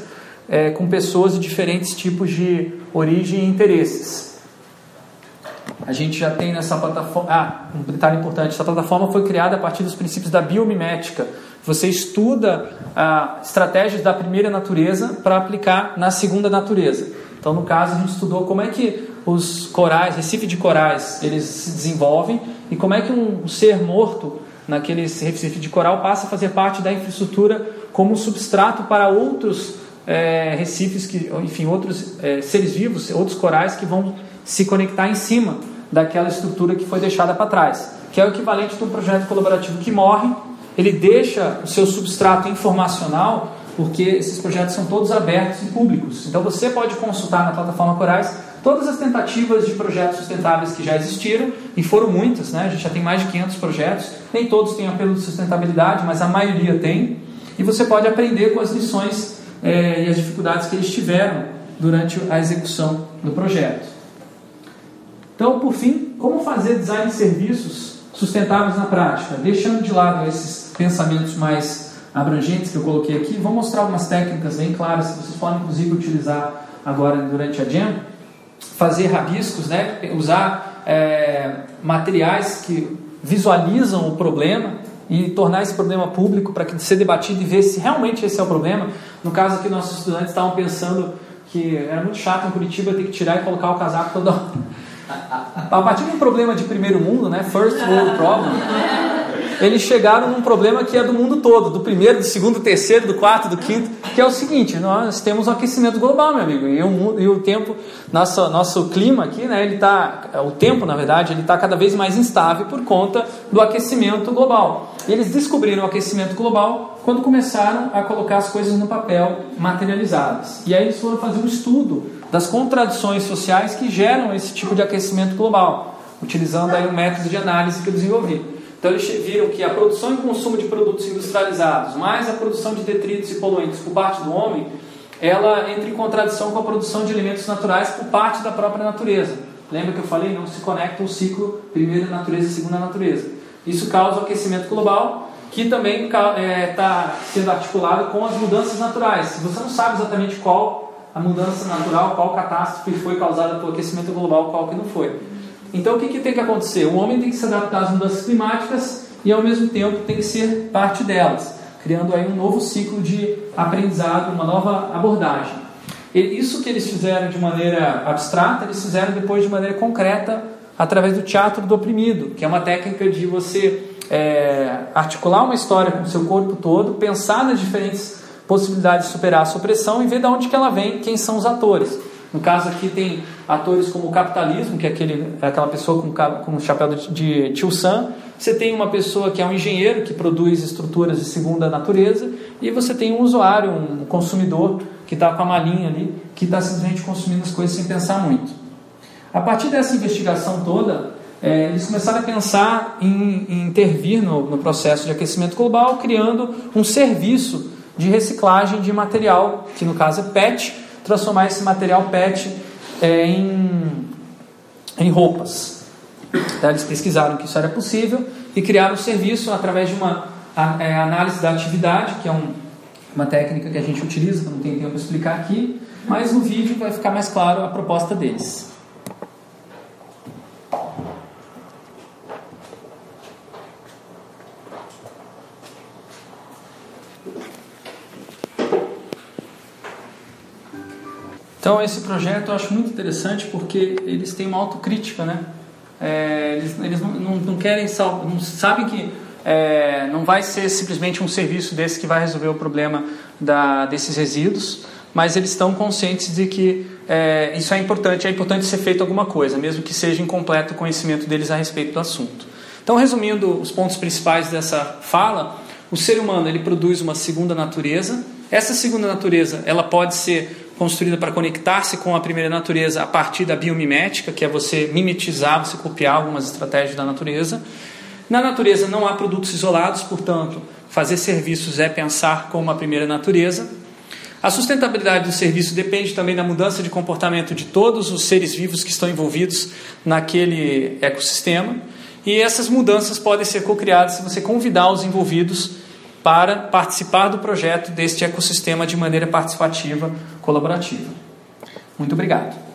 é, 0.49 0.71
com 0.71 0.89
pessoas 0.89 1.35
de 1.35 1.41
diferentes 1.41 1.95
tipos 1.95 2.31
de 2.31 2.73
origem 2.95 3.41
e 3.41 3.45
interesses. 3.45 4.41
A 5.87 5.93
gente 5.93 6.19
já 6.19 6.31
tem 6.31 6.55
nessa 6.55 6.79
plataforma. 6.79 7.29
Ah, 7.31 7.67
um 7.75 7.83
detalhe 7.83 8.17
importante: 8.17 8.55
essa 8.55 8.65
plataforma 8.65 9.13
foi 9.13 9.27
criada 9.27 9.57
a 9.57 9.59
partir 9.59 9.83
dos 9.83 9.95
princípios 9.95 10.33
da 10.33 10.41
biomimética. 10.41 11.27
Você 11.67 11.87
estuda 11.87 12.71
ah, 12.97 13.41
estratégias 13.43 14.01
da 14.01 14.15
primeira 14.15 14.49
natureza 14.49 15.21
para 15.23 15.37
aplicar 15.37 15.99
na 15.99 16.11
segunda 16.11 16.49
natureza. 16.49 17.13
Então, 17.39 17.53
no 17.53 17.65
caso, 17.65 17.97
a 17.97 17.99
gente 17.99 18.13
estudou 18.13 18.47
como 18.47 18.63
é 18.63 18.69
que 18.69 19.07
os 19.27 19.67
corais, 19.67 20.17
recife 20.17 20.47
de 20.47 20.57
corais, 20.57 21.23
eles 21.23 21.45
se 21.45 21.73
desenvolvem 21.73 22.41
e 22.71 22.77
como 22.77 22.95
é 22.95 23.03
que 23.03 23.13
um 23.13 23.47
ser 23.47 23.83
morto 23.83 24.41
naquele 24.67 25.03
recife 25.03 25.59
de 25.59 25.69
coral 25.69 26.01
passa 26.01 26.27
a 26.27 26.31
fazer 26.31 26.51
parte 26.51 26.83
da 26.83 26.93
infraestrutura 26.93 27.67
como 27.93 28.17
substrato 28.17 28.85
para 28.85 29.09
outros 29.09 29.75
é, 30.07 30.55
recifes, 30.57 31.07
que, 31.07 31.31
enfim, 31.43 31.67
outros 31.67 32.19
é, 32.23 32.41
seres 32.41 32.75
vivos, 32.75 33.11
outros 33.11 33.37
corais 33.37 33.77
que 33.77 33.87
vão 33.87 34.15
se 34.45 34.65
conectar 34.65 35.09
em 35.09 35.15
cima 35.15 35.57
daquela 35.91 36.29
estrutura 36.29 36.75
que 36.75 36.87
foi 36.87 37.01
deixada 37.01 37.35
para 37.35 37.47
trás, 37.47 37.93
que 38.13 38.21
é 38.21 38.25
o 38.25 38.29
equivalente 38.29 38.77
de 38.77 38.85
um 38.85 38.89
projeto 38.89 39.29
colaborativo 39.29 39.79
que 39.79 39.91
morre, 39.91 40.35
ele 40.77 40.93
deixa 40.93 41.61
o 41.63 41.67
seu 41.67 41.87
substrato 41.87 42.49
informacional, 42.49 43.57
porque 43.77 44.03
esses 44.03 44.39
projetos 44.39 44.75
são 44.75 44.87
todos 44.87 45.13
abertos 45.13 45.63
e 45.63 45.67
públicos. 45.67 46.27
Então 46.27 46.43
você 46.43 46.71
pode 46.71 46.95
consultar 46.97 47.45
na 47.45 47.53
plataforma 47.53 47.95
Corais 47.97 48.35
todas 48.63 48.89
as 48.89 48.99
tentativas 48.99 49.67
de 49.67 49.73
projetos 49.73 50.19
sustentáveis 50.19 50.73
que 50.75 50.83
já 50.83 50.97
existiram, 50.97 51.53
e 51.77 51.83
foram 51.83 52.11
muitas, 52.11 52.53
né? 52.53 52.65
a 52.67 52.69
gente 52.69 52.83
já 52.83 52.91
tem 52.91 53.03
mais 53.03 53.23
de 53.23 53.29
500 53.33 53.57
projetos, 53.57 54.11
nem 54.33 54.47
todos 54.47 54.75
têm 54.75 54.87
apelo 54.87 55.15
de 55.15 55.21
sustentabilidade, 55.21 56.07
mas 56.07 56.23
a 56.23 56.29
maioria 56.29 56.79
tem, 56.79 57.19
e 57.59 57.63
você 57.63 57.85
pode 57.85 58.07
aprender 58.07 58.55
com 58.55 58.61
as 58.61 58.73
lições 58.73 59.39
é, 59.63 60.05
e 60.05 60.09
as 60.09 60.17
dificuldades 60.17 60.69
que 60.69 60.77
eles 60.77 60.91
tiveram 60.93 61.45
durante 61.79 62.21
a 62.31 62.39
execução 62.39 63.07
do 63.23 63.33
projeto. 63.33 63.87
Então, 65.35 65.59
por 65.59 65.73
fim, 65.73 66.15
como 66.19 66.45
fazer 66.45 66.79
design 66.79 67.07
de 67.07 67.15
serviços 67.15 67.99
sustentáveis 68.13 68.77
na 68.77 68.85
prática? 68.85 69.35
Deixando 69.37 69.83
de 69.83 69.93
lado 69.93 70.29
esses 70.29 70.73
pensamentos 70.77 71.35
mais 71.35 71.97
abrangentes 72.15 72.71
que 72.71 72.77
eu 72.77 72.83
coloquei 72.83 73.17
aqui, 73.17 73.35
vou 73.35 73.53
mostrar 73.53 73.81
algumas 73.81 74.07
técnicas 74.07 74.57
bem 74.57 74.73
claras 74.73 75.09
que 75.09 75.23
vocês 75.23 75.37
podem 75.37 75.61
inclusive 75.61 75.93
utilizar 75.93 76.69
agora 76.85 77.23
durante 77.23 77.61
a 77.61 77.65
Jam. 77.65 77.95
Fazer 78.77 79.07
rabiscos, 79.07 79.69
né? 79.69 80.01
usar 80.15 80.83
é, 80.87 81.51
materiais 81.83 82.63
que 82.67 82.97
visualizam 83.23 84.09
o 84.09 84.17
problema 84.17 84.75
e 85.09 85.31
tornar 85.31 85.63
esse 85.63 85.75
problema 85.75 86.09
público 86.09 86.53
para 86.53 86.67
ser 86.79 86.97
debatido 86.97 87.43
e 87.43 87.45
ver 87.45 87.63
se 87.63 87.79
realmente 87.79 88.25
esse 88.25 88.41
é 88.41 88.43
o 88.43 88.47
problema. 88.47 88.89
No 89.23 89.31
caso 89.31 89.57
aqui, 89.57 89.69
nossos 89.69 89.99
estudantes 89.99 90.31
estavam 90.31 90.53
pensando 90.53 91.15
que 91.49 91.77
era 91.77 92.03
muito 92.03 92.17
chato 92.17 92.49
em 92.49 92.51
Curitiba 92.51 92.95
ter 92.95 93.05
que 93.05 93.13
tirar 93.13 93.37
e 93.37 93.45
colocar 93.45 93.73
o 93.73 93.79
casaco 93.79 94.11
toda 94.15 94.31
hora. 94.31 94.53
A 95.71 95.83
partir 95.83 96.05
de 96.05 96.13
um 96.13 96.19
problema 96.19 96.55
de 96.55 96.65
primeiro 96.65 96.99
mundo, 96.99 97.29
né, 97.29 97.43
first 97.43 97.77
world 97.87 98.17
problem, 98.17 98.53
eles 99.67 99.83
chegaram 99.83 100.31
num 100.31 100.43
problema 100.43 100.85
que 100.85 100.97
é 100.97 101.05
do 101.05 101.13
mundo 101.13 101.37
todo, 101.37 101.71
do 101.71 101.81
primeiro, 101.81 102.19
do 102.19 102.25
segundo, 102.25 102.55
do 102.55 102.61
terceiro, 102.61 103.07
do 103.07 103.15
quarto, 103.15 103.49
do 103.49 103.57
quinto, 103.57 103.91
que 104.15 104.21
é 104.21 104.25
o 104.25 104.31
seguinte: 104.31 104.77
nós 104.79 105.21
temos 105.21 105.47
um 105.47 105.51
aquecimento 105.53 105.99
global, 105.99 106.35
meu 106.35 106.43
amigo, 106.43 106.67
e 106.67 106.83
o, 106.83 107.21
e 107.21 107.29
o 107.29 107.41
tempo, 107.41 107.77
nosso, 108.13 108.49
nosso 108.51 108.89
clima 108.89 109.25
aqui, 109.25 109.43
né, 109.43 109.65
ele 109.65 109.79
tá, 109.79 110.31
o 110.45 110.51
tempo, 110.51 110.85
na 110.85 110.97
verdade, 110.97 111.33
ele 111.33 111.43
está 111.43 111.57
cada 111.57 111.77
vez 111.77 111.95
mais 111.95 112.17
instável 112.17 112.67
por 112.67 112.83
conta 112.85 113.25
do 113.51 113.61
aquecimento 113.61 114.33
global. 114.33 114.95
eles 115.09 115.31
descobriram 115.31 115.85
o 115.85 115.87
aquecimento 115.87 116.35
global 116.35 117.01
quando 117.05 117.23
começaram 117.23 117.91
a 117.93 118.03
colocar 118.03 118.39
as 118.39 118.51
coisas 118.51 118.79
no 118.79 118.87
papel 118.87 119.41
materializadas. 119.59 120.63
E 120.67 120.75
aí 120.75 120.85
eles 120.85 121.01
foram 121.01 121.19
fazer 121.19 121.41
um 121.41 121.47
estudo 121.47 122.11
das 122.31 122.47
contradições 122.47 123.25
sociais 123.25 123.75
que 123.75 123.91
geram 123.91 124.35
esse 124.35 124.55
tipo 124.55 124.75
de 124.75 124.83
aquecimento 124.83 125.37
global, 125.37 126.01
utilizando 126.23 126.75
aí 126.75 126.87
um 126.87 126.93
método 126.93 127.29
de 127.29 127.37
análise 127.37 127.83
que 127.83 127.89
eu 127.89 127.93
desenvolvi. 127.93 128.52
Então 128.83 128.91
eles 128.91 129.07
viram 129.25 129.47
que 129.51 129.63
a 129.63 129.71
produção 129.71 130.13
e 130.13 130.17
consumo 130.17 130.57
de 130.57 130.65
produtos 130.65 131.07
industrializados, 131.07 131.95
mais 131.95 132.29
a 132.29 132.33
produção 132.33 132.75
de 132.75 132.83
detritos 132.83 133.31
e 133.31 133.37
poluentes 133.37 133.79
por 133.79 133.93
parte 133.93 134.23
do 134.23 134.35
homem, 134.35 134.67
ela 135.21 135.71
entra 135.71 135.89
em 135.89 135.95
contradição 135.95 136.51
com 136.51 136.59
a 136.59 136.63
produção 136.65 137.05
de 137.05 137.13
alimentos 137.13 137.47
naturais 137.47 137.91
por 137.91 138.07
parte 138.07 138.43
da 138.43 138.51
própria 138.51 138.85
natureza. 138.85 139.39
Lembra 139.71 139.93
que 139.93 140.01
eu 140.01 140.05
falei? 140.05 140.35
Não 140.35 140.49
se 140.49 140.61
conecta 140.63 141.01
o 141.01 141.09
ciclo 141.09 141.61
primeira 141.73 142.07
natureza 142.07 142.49
e 142.49 142.51
segunda 142.51 142.81
natureza. 142.81 143.31
Isso 143.65 143.89
causa 143.89 144.19
o 144.19 144.23
aquecimento 144.25 144.69
global, 144.69 145.31
que 145.53 145.69
também 145.69 146.07
está 146.07 146.35
é, 146.37 146.67
tá 146.75 147.15
sendo 147.33 147.53
articulado 147.53 148.07
com 148.07 148.27
as 148.27 148.37
mudanças 148.37 148.81
naturais. 148.81 149.27
Se 149.27 149.45
você 149.45 149.61
não 149.61 149.71
sabe 149.71 150.01
exatamente 150.01 150.35
qual 150.41 150.93
a 151.15 151.21
mudança 151.21 151.67
natural, 151.67 152.17
qual 152.17 152.35
catástrofe 152.35 152.99
foi 152.99 153.17
causada 153.17 153.61
pelo 153.61 153.71
aquecimento 153.71 154.11
global, 154.11 154.51
qual 154.51 154.67
que 154.67 154.75
não 154.75 154.87
foi. 154.87 155.21
Então 155.73 155.97
o 155.97 156.01
que, 156.01 156.09
que 156.09 156.21
tem 156.21 156.35
que 156.35 156.41
acontecer? 156.41 156.85
O 156.87 156.97
homem 156.97 157.21
tem 157.21 157.31
que 157.31 157.37
se 157.37 157.47
adaptar 157.47 157.85
às 157.85 157.91
mudanças 157.91 158.25
climáticas 158.25 159.07
e 159.25 159.33
ao 159.33 159.43
mesmo 159.43 159.69
tempo 159.69 159.99
tem 160.07 160.17
que 160.17 160.23
ser 160.23 160.71
parte 160.73 161.05
delas, 161.05 161.55
criando 161.83 162.15
aí 162.15 162.27
um 162.27 162.37
novo 162.37 162.61
ciclo 162.61 163.01
de 163.01 163.39
aprendizado, 163.57 164.33
uma 164.33 164.45
nova 164.45 164.95
abordagem. 164.95 165.55
E 166.15 166.21
isso 166.21 166.63
que 166.63 166.69
eles 166.69 166.89
fizeram 166.89 167.29
de 167.31 167.39
maneira 167.39 168.03
abstrata, 168.07 168.65
eles 168.65 168.83
fizeram 168.83 169.13
depois 169.13 169.43
de 169.43 169.49
maneira 169.49 169.75
concreta 169.75 170.45
através 170.79 171.15
do 171.15 171.23
teatro 171.23 171.67
do 171.67 171.75
oprimido, 171.75 172.35
que 172.35 172.45
é 172.45 172.49
uma 172.49 172.61
técnica 172.61 173.09
de 173.09 173.27
você 173.27 173.83
é, 174.11 174.79
articular 174.95 175.45
uma 175.45 175.55
história 175.55 175.93
com 175.93 176.03
o 176.03 176.07
seu 176.07 176.25
corpo 176.27 176.57
todo, 176.57 176.95
pensar 176.95 177.45
nas 177.45 177.59
diferentes 177.59 178.21
possibilidades 178.47 179.07
de 179.07 179.13
superar 179.13 179.43
a 179.43 179.47
supressão 179.47 180.03
e 180.03 180.07
ver 180.07 180.19
de 180.19 180.27
onde 180.27 180.49
que 180.49 180.57
ela 180.57 180.69
vem, 180.69 180.99
quem 180.99 181.17
são 181.17 181.39
os 181.39 181.47
atores. 181.47 181.99
No 182.33 182.41
caso 182.41 182.69
aqui 182.69 182.89
tem 182.89 183.23
atores 183.47 183.91
como 183.91 184.09
o 184.09 184.11
capitalismo, 184.11 184.79
que 184.79 184.87
é 184.87 184.91
aquele, 184.91 185.35
é 185.41 185.47
aquela 185.47 185.69
pessoa 185.69 186.01
com, 186.01 186.13
com 186.45 186.57
o 186.57 186.61
chapéu 186.61 186.89
de, 186.89 187.09
de 187.11 187.53
tio 187.53 187.71
Sam. 187.71 188.09
Você 188.39 188.55
tem 188.55 188.75
uma 188.75 188.89
pessoa 188.89 189.31
que 189.31 189.43
é 189.43 189.47
um 189.47 189.53
engenheiro, 189.53 190.03
que 190.03 190.15
produz 190.15 190.63
estruturas 190.63 191.19
de 191.19 191.25
segunda 191.25 191.69
natureza. 191.69 192.31
E 192.61 192.71
você 192.71 192.95
tem 192.95 193.13
um 193.13 193.21
usuário, 193.21 193.71
um 193.71 194.07
consumidor, 194.07 194.81
que 195.07 195.15
está 195.15 195.35
com 195.35 195.43
a 195.43 195.47
malinha 195.47 195.89
ali, 195.89 196.15
que 196.35 196.47
está 196.47 196.61
simplesmente 196.61 197.03
consumindo 197.03 197.43
as 197.43 197.51
coisas 197.51 197.77
sem 197.77 197.85
pensar 197.85 198.27
muito. 198.27 198.51
A 199.33 199.41
partir 199.41 199.69
dessa 199.69 199.95
investigação 199.95 200.65
toda, 200.65 201.13
é, 201.43 201.67
eles 201.67 201.87
começaram 201.87 202.21
a 202.21 202.23
pensar 202.23 202.99
em, 203.01 203.47
em 203.49 203.67
intervir 203.67 204.23
no, 204.23 204.49
no 204.49 204.59
processo 204.59 205.05
de 205.05 205.11
aquecimento 205.11 205.55
global, 205.55 205.99
criando 205.99 206.55
um 206.75 206.83
serviço 206.83 207.71
de 207.97 208.09
reciclagem 208.09 208.81
de 208.81 208.93
material, 208.93 209.69
que 209.77 209.85
no 209.85 209.95
caso 209.95 210.21
é 210.21 210.25
PET, 210.25 210.75
transformar 211.05 211.47
esse 211.47 211.63
material 211.63 212.05
PET 212.05 212.55
é, 213.01 213.27
em, 213.27 214.09
em 214.99 215.11
roupas. 215.11 215.85
Então, 216.33 216.71
eles 216.71 216.85
pesquisaram 216.85 217.37
que 217.37 217.45
isso 217.45 217.59
era 217.59 217.69
possível 217.69 218.27
e 218.55 218.63
criaram 218.63 218.95
um 218.95 218.99
serviço 218.99 219.53
através 219.53 219.89
de 219.89 219.95
uma 219.95 220.29
a, 220.57 220.83
é, 220.83 220.95
análise 220.95 221.41
da 221.41 221.51
atividade, 221.51 222.15
que 222.23 222.29
é 222.29 222.33
um, 222.33 222.53
uma 223.15 223.27
técnica 223.27 223.71
que 223.71 223.79
a 223.79 223.83
gente 223.83 224.03
utiliza, 224.03 224.45
que 224.45 224.51
não 224.51 224.59
tem 224.59 224.79
tempo 224.79 224.95
de 224.95 225.01
explicar 225.01 225.41
aqui, 225.41 225.81
mas 226.07 226.33
no 226.33 226.41
vídeo 226.41 226.77
vai 226.79 226.91
ficar 226.91 227.11
mais 227.11 227.29
claro 227.29 227.65
a 227.65 227.69
proposta 227.69 228.15
deles. 228.15 228.72
Então 241.63 241.81
esse 241.81 242.01
projeto 242.01 242.49
eu 242.49 242.57
acho 242.57 242.75
muito 242.75 242.91
interessante 242.91 243.47
porque 243.47 243.95
eles 244.05 244.35
têm 244.35 244.49
uma 244.49 244.59
autocrítica, 244.59 245.25
né? 245.25 245.45
É, 246.01 246.57
eles, 246.59 246.75
eles 246.83 247.01
não, 247.01 247.11
não, 247.11 247.37
não, 247.37 247.57
querem 247.57 247.87
não 247.87 248.41
sabem 248.41 248.87
que 248.87 249.13
é, 249.45 250.09
não 250.11 250.25
vai 250.25 250.43
ser 250.43 250.69
simplesmente 250.69 251.23
um 251.23 251.29
serviço 251.29 251.77
desse 251.77 252.01
que 252.01 252.07
vai 252.09 252.19
resolver 252.19 252.49
o 252.49 252.55
problema 252.55 253.05
da, 253.39 253.87
desses 253.87 254.17
resíduos, 254.17 254.81
mas 255.15 255.37
eles 255.37 255.51
estão 255.51 255.73
conscientes 255.73 256.35
de 256.35 256.47
que 256.47 256.85
é, 257.09 257.57
isso 257.57 257.73
é 257.73 257.79
importante, 257.79 258.27
é 258.27 258.31
importante 258.31 258.67
ser 258.67 258.79
feito 258.79 259.01
alguma 259.01 259.27
coisa, 259.27 259.57
mesmo 259.57 259.85
que 259.85 259.95
seja 259.95 260.21
incompleto 260.21 260.75
o 260.75 260.77
conhecimento 260.77 261.29
deles 261.29 261.49
a 261.53 261.55
respeito 261.55 261.93
do 261.93 262.01
assunto. 262.01 262.45
Então, 262.83 262.97
resumindo 262.97 263.61
os 263.61 263.71
pontos 263.71 263.97
principais 263.97 264.49
dessa 264.49 264.99
fala, 265.01 265.63
o 265.93 265.97
ser 265.97 266.19
humano 266.19 266.49
ele 266.49 266.59
produz 266.59 267.01
uma 267.01 267.15
segunda 267.15 267.55
natureza. 267.55 268.25
Essa 268.51 268.75
segunda 268.75 269.07
natureza 269.07 269.63
ela 269.65 269.85
pode 269.85 270.17
ser 270.17 270.62
construída 270.83 271.17
para 271.17 271.31
conectar-se 271.31 271.99
com 271.99 272.17
a 272.17 272.19
primeira 272.19 272.51
natureza 272.51 273.05
a 273.05 273.07
partir 273.07 273.45
da 273.45 273.55
biomimética, 273.55 274.33
que 274.33 274.45
é 274.45 274.49
você 274.49 274.91
mimetizar, 274.93 275.65
você 275.65 275.77
copiar 275.77 276.17
algumas 276.17 276.51
estratégias 276.51 276.97
da 276.97 277.05
natureza. 277.05 277.63
Na 278.29 278.43
natureza 278.43 278.89
não 278.89 279.07
há 279.07 279.13
produtos 279.13 279.55
isolados, 279.55 280.03
portanto, 280.03 280.61
fazer 280.89 281.17
serviços 281.19 281.79
é 281.79 281.89
pensar 281.89 282.49
como 282.51 282.69
a 282.69 282.75
primeira 282.75 283.07
natureza. 283.07 283.71
A 284.43 284.51
sustentabilidade 284.51 285.25
do 285.25 285.33
serviço 285.33 285.73
depende 285.73 286.15
também 286.15 286.35
da 286.35 286.43
mudança 286.43 286.83
de 286.83 286.91
comportamento 286.91 287.55
de 287.55 287.67
todos 287.67 288.11
os 288.11 288.25
seres 288.25 288.53
vivos 288.53 288.83
que 288.83 288.91
estão 288.91 289.09
envolvidos 289.09 289.69
naquele 290.05 290.99
ecossistema. 291.01 291.77
E 292.27 292.41
essas 292.41 292.69
mudanças 292.69 293.21
podem 293.21 293.45
ser 293.45 293.63
co-criadas 293.63 294.15
se 294.15 294.23
você 294.25 294.41
convidar 294.41 294.91
os 294.91 295.05
envolvidos 295.05 295.82
para 296.23 296.57
participar 296.57 297.29
do 297.29 297.39
projeto 297.39 297.91
deste 297.91 298.25
ecossistema 298.25 298.87
de 298.87 298.97
maneira 298.97 299.27
participativa, 299.27 300.11
colaborativa. 300.41 301.11
Muito 301.99 302.13
obrigado. 302.13 302.72